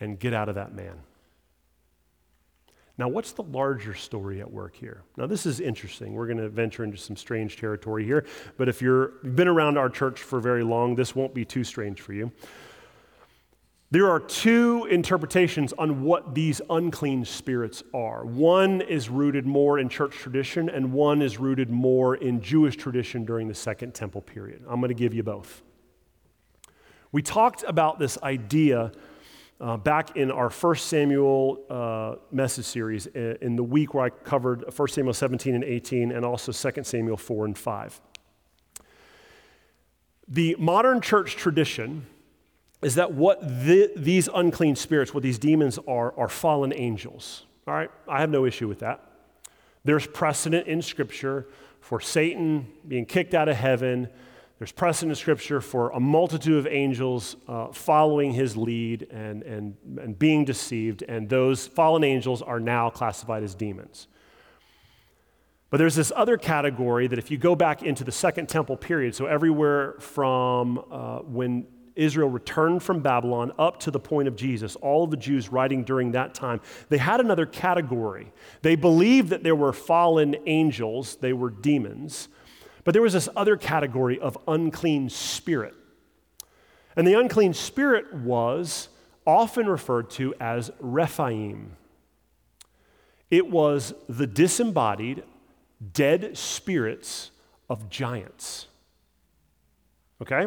and 0.01 0.18
get 0.18 0.33
out 0.33 0.49
of 0.49 0.55
that 0.55 0.74
man. 0.74 1.01
Now, 2.99 3.09
what's 3.09 3.33
the 3.33 3.43
larger 3.43 3.95
story 3.95 4.41
at 4.41 4.51
work 4.51 4.74
here? 4.74 5.03
Now, 5.18 5.27
this 5.27 5.45
is 5.45 5.61
interesting. 5.61 6.14
We're 6.14 6.27
going 6.27 6.39
to 6.39 6.49
venture 6.49 6.83
into 6.83 6.97
some 6.97 7.14
strange 7.14 7.59
territory 7.59 8.05
here, 8.05 8.24
but 8.57 8.70
if 8.70 8.81
you've 8.81 9.37
been 9.37 9.49
around 9.49 9.77
our 9.77 9.91
church 9.91 10.22
for 10.22 10.41
very 10.41 10.64
long, 10.64 10.95
this 10.95 11.14
won't 11.14 11.35
be 11.35 11.45
too 11.45 11.62
strange 11.62 12.01
for 12.01 12.14
you. 12.14 12.33
There 13.91 14.11
are 14.11 14.18
two 14.18 14.87
interpretations 14.91 15.72
on 15.74 16.03
what 16.03 16.35
these 16.35 16.61
unclean 16.70 17.24
spirits 17.24 17.85
are. 17.95 18.24
One 18.24 18.81
is 18.81 19.09
rooted 19.09 19.47
more 19.47 19.79
in 19.79 19.89
church 19.89 20.14
tradition, 20.14 20.70
and 20.70 20.93
one 20.93 21.22
is 21.22 21.39
rooted 21.39 21.70
more 21.70 22.16
in 22.16 22.41
Jewish 22.41 22.77
tradition 22.77 23.24
during 23.24 23.47
the 23.47 23.55
Second 23.55 23.95
Temple 23.95 24.22
period. 24.22 24.64
I'm 24.68 24.81
going 24.81 24.89
to 24.89 24.95
give 24.95 25.14
you 25.14 25.22
both. 25.22 25.62
We 27.17 27.23
talked 27.23 27.64
about 27.67 27.99
this 27.99 28.19
idea 28.23 28.93
uh, 29.59 29.79
back 29.79 30.19
in 30.19 30.31
our 30.31 30.51
First 30.51 30.89
Samuel 30.89 31.64
uh, 31.71 32.17
message 32.31 32.67
series 32.67 33.07
in, 33.07 33.39
in 33.41 33.57
the 33.57 33.62
week 33.62 33.95
where 33.95 34.05
I 34.05 34.11
covered 34.11 34.64
1 34.77 34.89
Samuel 34.89 35.14
17 35.14 35.55
and 35.55 35.64
18 35.64 36.12
and 36.12 36.27
also 36.27 36.53
2 36.53 36.85
Samuel 36.85 37.17
4 37.17 37.47
and 37.47 37.57
5. 37.57 38.01
The 40.29 40.57
modern 40.59 41.01
church 41.01 41.37
tradition 41.37 42.05
is 42.83 42.97
that 42.97 43.14
what 43.14 43.41
the, 43.41 43.91
these 43.97 44.29
unclean 44.35 44.77
spirits, 44.77 45.14
what 45.14 45.23
these 45.23 45.39
demons 45.39 45.79
are, 45.89 46.12
are 46.19 46.29
fallen 46.29 46.71
angels. 46.75 47.47
All 47.67 47.73
right, 47.73 47.91
I 48.07 48.21
have 48.21 48.29
no 48.29 48.45
issue 48.45 48.69
with 48.69 48.81
that. 48.81 49.01
There's 49.85 50.07
precedent 50.07 50.67
in 50.67 50.83
Scripture 50.83 51.47
for 51.81 51.99
Satan 51.99 52.71
being 52.87 53.07
kicked 53.07 53.33
out 53.33 53.49
of 53.49 53.57
heaven. 53.57 54.11
There's 54.59 54.72
precedent 54.72 55.12
in 55.12 55.16
Scripture 55.16 55.61
for 55.61 55.90
a 55.90 56.00
multitude 56.00 56.57
of 56.57 56.66
angels 56.66 57.36
uh, 57.46 57.68
following 57.72 58.32
his 58.32 58.57
lead 58.57 59.07
and, 59.11 59.42
and, 59.42 59.76
and 60.00 60.18
being 60.18 60.46
deceived, 60.46 61.02
and 61.02 61.28
those 61.28 61.66
fallen 61.66 62.02
angels 62.02 62.40
are 62.40 62.59
now 62.59 62.88
classified 62.88 63.42
as 63.42 63.54
demons. 63.54 64.09
But 65.68 65.76
there's 65.76 65.94
this 65.94 66.11
other 66.16 66.38
category 66.38 67.07
that 67.07 67.18
if 67.18 67.30
you 67.30 67.36
go 67.36 67.54
back 67.54 67.82
into 67.82 68.02
the 68.02 68.12
Second 68.12 68.48
Temple 68.48 68.78
period, 68.78 69.14
so 69.14 69.26
everywhere 69.26 69.96
from 69.98 70.82
uh, 70.90 71.18
when 71.18 71.66
Israel 71.94 72.30
returned 72.30 72.82
from 72.82 73.00
Babylon 73.00 73.52
up 73.59 73.80
to 73.80 73.90
the 73.90 74.00
point 74.00 74.28
of 74.28 74.36
Jesus, 74.36 74.76
all 74.76 75.04
of 75.04 75.11
the 75.11 75.16
Jews 75.18 75.50
writing 75.50 75.84
during 75.84 76.12
that 76.12 76.32
time, 76.32 76.62
they 76.88 76.98
had 76.98 77.20
another 77.20 77.44
category. 77.44 78.32
They 78.62 78.76
believed 78.76 79.30
that 79.30 79.42
there 79.42 79.57
were 79.57 79.72
fallen 79.72 80.36
angels, 80.46 81.16
they 81.16 81.32
were 81.34 81.50
demons, 81.50 82.28
but 82.87 82.93
there 82.93 83.03
was 83.03 83.14
this 83.14 83.28
other 83.34 83.57
category 83.57 84.16
of 84.20 84.39
unclean 84.47 85.09
spirit. 85.11 85.74
And 86.95 87.05
the 87.05 87.18
unclean 87.18 87.53
spirit 87.53 88.14
was 88.14 88.89
often 89.26 89.66
referred 89.66 90.09
to 90.11 90.37
as 90.41 90.70
Rephaim. 90.78 91.76
It 93.28 93.51
was 93.51 93.93
the 94.09 94.28
disembodied, 94.28 95.24
dead 95.93 96.39
spirits 96.39 97.32
of 97.68 97.91
giants. 97.91 98.68
Okay? 100.22 100.47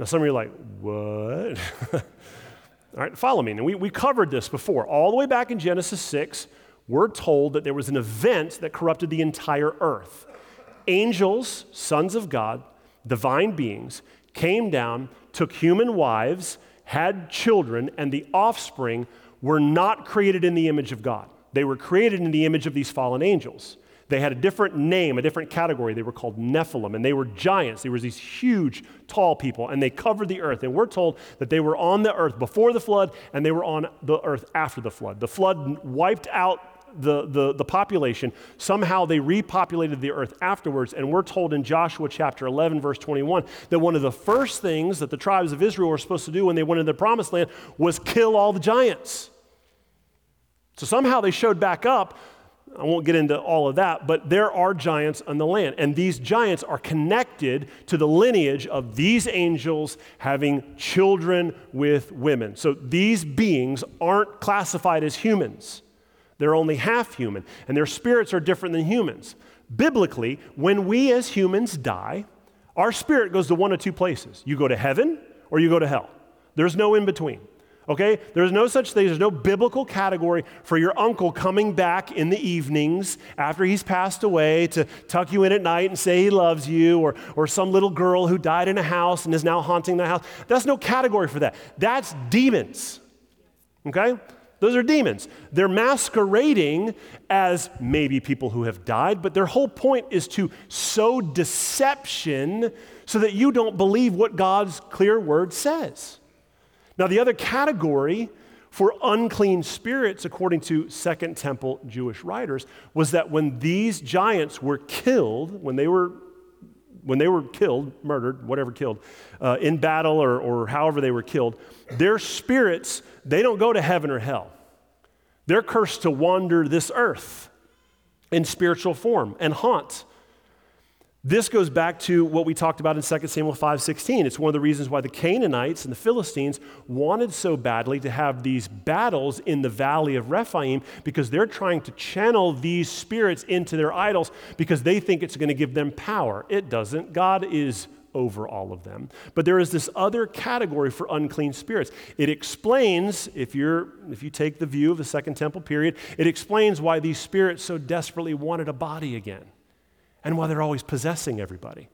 Now, 0.00 0.04
some 0.04 0.20
of 0.20 0.26
you 0.26 0.32
are 0.32 0.34
like, 0.34 0.50
what? 0.80 1.58
All 2.92 3.02
right, 3.04 3.16
follow 3.16 3.40
me. 3.40 3.52
And 3.52 3.64
we, 3.64 3.76
we 3.76 3.88
covered 3.88 4.32
this 4.32 4.48
before. 4.48 4.84
All 4.84 5.12
the 5.12 5.16
way 5.16 5.26
back 5.26 5.52
in 5.52 5.60
Genesis 5.60 6.00
6, 6.00 6.48
we're 6.88 7.08
told 7.08 7.52
that 7.52 7.62
there 7.62 7.72
was 7.72 7.88
an 7.88 7.96
event 7.96 8.58
that 8.62 8.72
corrupted 8.72 9.10
the 9.10 9.20
entire 9.20 9.76
earth. 9.80 10.26
Angels, 10.86 11.66
sons 11.72 12.14
of 12.14 12.28
God, 12.28 12.62
divine 13.06 13.56
beings, 13.56 14.02
came 14.34 14.70
down, 14.70 15.08
took 15.32 15.52
human 15.52 15.94
wives, 15.94 16.58
had 16.84 17.30
children, 17.30 17.90
and 17.96 18.12
the 18.12 18.26
offspring 18.32 19.06
were 19.40 19.60
not 19.60 20.04
created 20.04 20.44
in 20.44 20.54
the 20.54 20.68
image 20.68 20.92
of 20.92 21.02
God. 21.02 21.28
They 21.52 21.64
were 21.64 21.76
created 21.76 22.20
in 22.20 22.30
the 22.30 22.44
image 22.44 22.66
of 22.66 22.74
these 22.74 22.90
fallen 22.90 23.22
angels. 23.22 23.76
They 24.08 24.20
had 24.20 24.32
a 24.32 24.34
different 24.34 24.76
name, 24.76 25.16
a 25.16 25.22
different 25.22 25.48
category. 25.48 25.94
They 25.94 26.02
were 26.02 26.12
called 26.12 26.38
Nephilim, 26.38 26.94
and 26.94 27.02
they 27.02 27.14
were 27.14 27.24
giants. 27.24 27.82
They 27.82 27.88
were 27.88 27.98
these 27.98 28.18
huge, 28.18 28.84
tall 29.08 29.34
people, 29.34 29.68
and 29.68 29.82
they 29.82 29.88
covered 29.88 30.28
the 30.28 30.42
earth. 30.42 30.62
And 30.62 30.74
we're 30.74 30.86
told 30.86 31.18
that 31.38 31.48
they 31.48 31.60
were 31.60 31.76
on 31.76 32.02
the 32.02 32.14
earth 32.14 32.38
before 32.38 32.74
the 32.74 32.80
flood, 32.80 33.12
and 33.32 33.44
they 33.44 33.52
were 33.52 33.64
on 33.64 33.86
the 34.02 34.20
earth 34.20 34.44
after 34.54 34.82
the 34.82 34.90
flood. 34.90 35.18
The 35.18 35.28
flood 35.28 35.82
wiped 35.82 36.26
out 36.30 36.60
the, 36.94 37.26
the, 37.26 37.54
the 37.54 37.64
population. 37.64 38.32
Somehow 38.58 39.06
they 39.06 39.18
repopulated 39.18 40.00
the 40.00 40.12
earth 40.12 40.34
afterwards, 40.40 40.92
and 40.92 41.10
we're 41.10 41.22
told 41.22 41.52
in 41.52 41.62
Joshua 41.62 42.08
chapter 42.08 42.46
11, 42.46 42.80
verse 42.80 42.98
21, 42.98 43.44
that 43.70 43.78
one 43.78 43.96
of 43.96 44.02
the 44.02 44.12
first 44.12 44.62
things 44.62 44.98
that 44.98 45.10
the 45.10 45.16
tribes 45.16 45.52
of 45.52 45.62
Israel 45.62 45.88
were 45.88 45.98
supposed 45.98 46.24
to 46.26 46.32
do 46.32 46.46
when 46.46 46.56
they 46.56 46.62
went 46.62 46.80
into 46.80 46.92
the 46.92 46.96
promised 46.96 47.32
land 47.32 47.50
was 47.78 47.98
kill 47.98 48.36
all 48.36 48.52
the 48.52 48.60
giants. 48.60 49.30
So 50.76 50.86
somehow 50.86 51.20
they 51.20 51.30
showed 51.30 51.60
back 51.60 51.86
up 51.86 52.18
I 52.78 52.84
won't 52.84 53.04
get 53.04 53.14
into 53.14 53.38
all 53.38 53.68
of 53.68 53.76
that, 53.76 54.06
but 54.06 54.30
there 54.30 54.50
are 54.50 54.72
giants 54.72 55.22
on 55.26 55.36
the 55.36 55.46
land. 55.46 55.74
And 55.76 55.94
these 55.94 56.18
giants 56.18 56.62
are 56.62 56.78
connected 56.78 57.68
to 57.86 57.98
the 57.98 58.08
lineage 58.08 58.66
of 58.66 58.96
these 58.96 59.28
angels 59.28 59.98
having 60.18 60.62
children 60.76 61.54
with 61.72 62.12
women. 62.12 62.56
So 62.56 62.72
these 62.72 63.24
beings 63.24 63.84
aren't 64.00 64.40
classified 64.40 65.04
as 65.04 65.16
humans, 65.16 65.82
they're 66.42 66.54
only 66.54 66.76
half 66.76 67.14
human, 67.14 67.44
and 67.68 67.76
their 67.76 67.86
spirits 67.86 68.34
are 68.34 68.40
different 68.40 68.72
than 68.72 68.84
humans. 68.84 69.36
Biblically, 69.74 70.38
when 70.56 70.86
we 70.86 71.12
as 71.12 71.28
humans 71.28 71.76
die, 71.76 72.24
our 72.76 72.92
spirit 72.92 73.32
goes 73.32 73.46
to 73.48 73.54
one 73.54 73.72
of 73.72 73.78
two 73.78 73.92
places 73.92 74.42
you 74.44 74.56
go 74.56 74.66
to 74.68 74.76
heaven 74.76 75.18
or 75.50 75.60
you 75.60 75.68
go 75.68 75.78
to 75.78 75.86
hell. 75.86 76.10
There's 76.54 76.76
no 76.76 76.94
in 76.94 77.04
between. 77.04 77.40
Okay? 77.88 78.20
There's 78.34 78.52
no 78.52 78.66
such 78.68 78.92
thing, 78.92 79.06
there's 79.06 79.18
no 79.18 79.30
biblical 79.30 79.84
category 79.84 80.44
for 80.62 80.78
your 80.78 80.98
uncle 80.98 81.32
coming 81.32 81.72
back 81.72 82.12
in 82.12 82.30
the 82.30 82.38
evenings 82.38 83.18
after 83.36 83.64
he's 83.64 83.82
passed 83.82 84.22
away 84.22 84.68
to 84.68 84.84
tuck 85.08 85.32
you 85.32 85.44
in 85.44 85.52
at 85.52 85.62
night 85.62 85.90
and 85.90 85.98
say 85.98 86.22
he 86.22 86.30
loves 86.30 86.68
you, 86.68 87.00
or, 87.00 87.14
or 87.34 87.46
some 87.46 87.72
little 87.72 87.90
girl 87.90 88.28
who 88.28 88.38
died 88.38 88.68
in 88.68 88.78
a 88.78 88.82
house 88.82 89.24
and 89.24 89.34
is 89.34 89.42
now 89.44 89.60
haunting 89.60 89.96
the 89.96 90.06
house. 90.06 90.24
That's 90.46 90.64
no 90.64 90.76
category 90.76 91.28
for 91.28 91.40
that. 91.40 91.54
That's 91.76 92.14
demons. 92.30 93.00
Okay? 93.86 94.16
Those 94.62 94.76
are 94.76 94.84
demons. 94.84 95.26
They're 95.50 95.66
masquerading 95.66 96.94
as 97.28 97.68
maybe 97.80 98.20
people 98.20 98.48
who 98.50 98.62
have 98.62 98.84
died, 98.84 99.20
but 99.20 99.34
their 99.34 99.46
whole 99.46 99.66
point 99.66 100.06
is 100.10 100.28
to 100.28 100.52
sow 100.68 101.20
deception 101.20 102.70
so 103.04 103.18
that 103.18 103.32
you 103.32 103.50
don't 103.50 103.76
believe 103.76 104.14
what 104.14 104.36
God's 104.36 104.78
clear 104.78 105.18
word 105.18 105.52
says. 105.52 106.20
Now, 106.96 107.08
the 107.08 107.18
other 107.18 107.32
category 107.32 108.30
for 108.70 108.94
unclean 109.02 109.64
spirits, 109.64 110.24
according 110.26 110.60
to 110.60 110.88
Second 110.88 111.36
Temple 111.36 111.80
Jewish 111.88 112.22
writers, 112.22 112.64
was 112.94 113.10
that 113.10 113.32
when 113.32 113.58
these 113.58 114.00
giants 114.00 114.62
were 114.62 114.78
killed, 114.78 115.60
when 115.60 115.74
they 115.74 115.88
were 115.88 116.12
when 117.04 117.18
they 117.18 117.26
were 117.26 117.42
killed, 117.42 117.92
murdered, 118.04 118.46
whatever 118.46 118.70
killed, 118.70 119.02
uh, 119.40 119.56
in 119.60 119.76
battle 119.76 120.22
or, 120.22 120.40
or 120.40 120.68
however 120.68 121.00
they 121.00 121.10
were 121.10 121.22
killed, 121.22 121.56
their 121.90 122.16
spirits, 122.18 123.02
they 123.24 123.42
don't 123.42 123.58
go 123.58 123.72
to 123.72 123.80
heaven 123.80 124.10
or 124.10 124.18
hell. 124.18 124.50
They're 125.46 125.62
cursed 125.62 126.02
to 126.02 126.10
wander 126.10 126.68
this 126.68 126.90
earth 126.94 127.48
in 128.30 128.44
spiritual 128.44 128.94
form 128.94 129.36
and 129.40 129.52
haunt 129.52 130.04
this 131.24 131.48
goes 131.48 131.70
back 131.70 132.00
to 132.00 132.24
what 132.24 132.46
we 132.46 132.52
talked 132.52 132.80
about 132.80 132.96
in 132.96 133.02
2 133.02 133.28
Samuel 133.28 133.54
5:16. 133.54 134.26
It's 134.26 134.40
one 134.40 134.48
of 134.48 134.54
the 134.54 134.60
reasons 134.60 134.88
why 134.88 135.00
the 135.00 135.08
Canaanites 135.08 135.84
and 135.84 135.92
the 135.92 135.96
Philistines 135.96 136.58
wanted 136.88 137.32
so 137.32 137.56
badly 137.56 138.00
to 138.00 138.10
have 138.10 138.42
these 138.42 138.66
battles 138.66 139.38
in 139.38 139.62
the 139.62 139.68
valley 139.68 140.16
of 140.16 140.32
Rephaim 140.32 140.82
because 141.04 141.30
they're 141.30 141.46
trying 141.46 141.80
to 141.82 141.92
channel 141.92 142.52
these 142.52 142.90
spirits 142.90 143.44
into 143.44 143.76
their 143.76 143.92
idols 143.92 144.32
because 144.56 144.82
they 144.82 144.98
think 144.98 145.22
it's 145.22 145.36
going 145.36 145.48
to 145.48 145.54
give 145.54 145.74
them 145.74 145.92
power. 145.92 146.44
It 146.48 146.68
doesn't. 146.68 147.12
God 147.12 147.44
is 147.44 147.86
over 148.14 148.46
all 148.48 148.72
of 148.72 148.84
them. 148.84 149.08
But 149.34 149.44
there 149.44 149.58
is 149.58 149.70
this 149.70 149.88
other 149.94 150.26
category 150.26 150.90
for 150.90 151.06
unclean 151.10 151.52
spirits. 151.52 151.90
It 152.18 152.28
explains, 152.28 153.28
if, 153.34 153.54
you're, 153.54 153.88
if 154.10 154.22
you 154.22 154.30
take 154.30 154.58
the 154.58 154.66
view 154.66 154.92
of 154.92 154.98
the 154.98 155.04
Second 155.04 155.36
Temple 155.36 155.60
period, 155.60 155.96
it 156.18 156.26
explains 156.26 156.80
why 156.80 157.00
these 157.00 157.18
spirits 157.18 157.62
so 157.62 157.78
desperately 157.78 158.34
wanted 158.34 158.68
a 158.68 158.72
body 158.72 159.16
again 159.16 159.44
and 160.24 160.36
why 160.36 160.46
they're 160.46 160.62
always 160.62 160.82
possessing 160.82 161.40
everybody. 161.40 161.88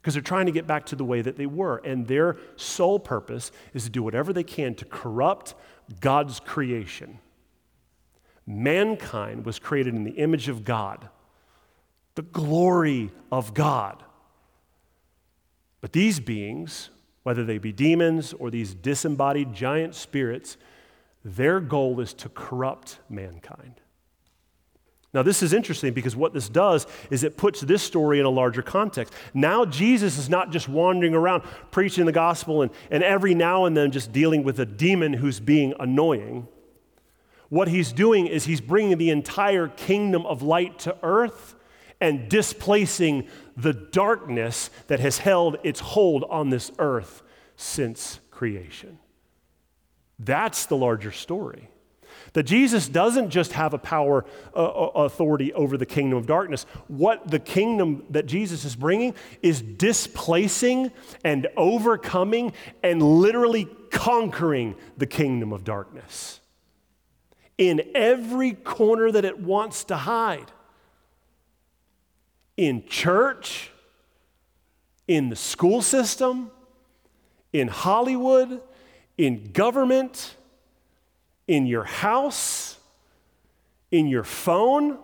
Because 0.00 0.14
they're 0.14 0.22
trying 0.22 0.46
to 0.46 0.52
get 0.52 0.66
back 0.66 0.86
to 0.86 0.96
the 0.96 1.04
way 1.04 1.22
that 1.22 1.36
they 1.36 1.46
were. 1.46 1.80
And 1.84 2.06
their 2.06 2.36
sole 2.56 2.98
purpose 2.98 3.52
is 3.72 3.84
to 3.84 3.90
do 3.90 4.02
whatever 4.02 4.32
they 4.32 4.42
can 4.42 4.74
to 4.76 4.84
corrupt 4.84 5.54
God's 6.00 6.40
creation. 6.40 7.18
Mankind 8.46 9.46
was 9.46 9.58
created 9.60 9.94
in 9.94 10.02
the 10.02 10.12
image 10.12 10.48
of 10.48 10.64
God, 10.64 11.08
the 12.16 12.22
glory 12.22 13.12
of 13.30 13.54
God. 13.54 14.02
But 15.82 15.92
these 15.92 16.20
beings, 16.20 16.88
whether 17.24 17.44
they 17.44 17.58
be 17.58 17.72
demons 17.72 18.32
or 18.32 18.50
these 18.50 18.72
disembodied 18.72 19.52
giant 19.52 19.94
spirits, 19.94 20.56
their 21.24 21.60
goal 21.60 22.00
is 22.00 22.14
to 22.14 22.30
corrupt 22.30 23.00
mankind. 23.10 23.74
Now, 25.14 25.22
this 25.22 25.42
is 25.42 25.52
interesting 25.52 25.92
because 25.92 26.16
what 26.16 26.32
this 26.32 26.48
does 26.48 26.86
is 27.10 27.22
it 27.22 27.36
puts 27.36 27.60
this 27.60 27.82
story 27.82 28.18
in 28.18 28.24
a 28.24 28.30
larger 28.30 28.62
context. 28.62 29.12
Now, 29.34 29.66
Jesus 29.66 30.16
is 30.16 30.30
not 30.30 30.50
just 30.50 30.70
wandering 30.70 31.14
around 31.14 31.42
preaching 31.70 32.06
the 32.06 32.12
gospel 32.12 32.62
and, 32.62 32.70
and 32.90 33.02
every 33.02 33.34
now 33.34 33.66
and 33.66 33.76
then 33.76 33.90
just 33.90 34.10
dealing 34.10 34.42
with 34.42 34.58
a 34.58 34.64
demon 34.64 35.12
who's 35.12 35.38
being 35.38 35.74
annoying. 35.78 36.48
What 37.50 37.68
he's 37.68 37.92
doing 37.92 38.26
is 38.26 38.44
he's 38.44 38.62
bringing 38.62 38.96
the 38.96 39.10
entire 39.10 39.68
kingdom 39.68 40.24
of 40.24 40.40
light 40.40 40.78
to 40.80 40.96
earth 41.02 41.56
and 42.02 42.28
displacing 42.28 43.28
the 43.56 43.72
darkness 43.72 44.70
that 44.88 44.98
has 44.98 45.18
held 45.18 45.56
its 45.62 45.78
hold 45.78 46.24
on 46.28 46.50
this 46.50 46.72
earth 46.80 47.22
since 47.54 48.18
creation. 48.32 48.98
That's 50.18 50.66
the 50.66 50.76
larger 50.76 51.12
story. 51.12 51.68
That 52.32 52.42
Jesus 52.42 52.88
doesn't 52.88 53.30
just 53.30 53.52
have 53.52 53.72
a 53.72 53.78
power, 53.78 54.24
uh, 54.54 54.60
authority 54.60 55.52
over 55.52 55.76
the 55.76 55.86
kingdom 55.86 56.18
of 56.18 56.26
darkness. 56.26 56.66
What 56.88 57.30
the 57.30 57.38
kingdom 57.38 58.04
that 58.10 58.26
Jesus 58.26 58.64
is 58.64 58.74
bringing 58.74 59.14
is 59.40 59.62
displacing 59.62 60.90
and 61.24 61.46
overcoming 61.56 62.52
and 62.82 63.00
literally 63.00 63.68
conquering 63.92 64.74
the 64.96 65.06
kingdom 65.06 65.52
of 65.52 65.62
darkness 65.62 66.40
in 67.58 67.80
every 67.94 68.54
corner 68.54 69.12
that 69.12 69.24
it 69.24 69.38
wants 69.38 69.84
to 69.84 69.96
hide 69.96 70.50
in 72.62 72.86
church, 72.86 73.70
in 75.08 75.28
the 75.28 75.36
school 75.36 75.82
system, 75.82 76.50
in 77.52 77.68
Hollywood, 77.68 78.60
in 79.18 79.52
government 79.52 80.36
in 81.48 81.66
your 81.66 81.84
house, 81.84 82.78
in 83.90 84.06
your 84.06 84.24
phone, 84.24 84.98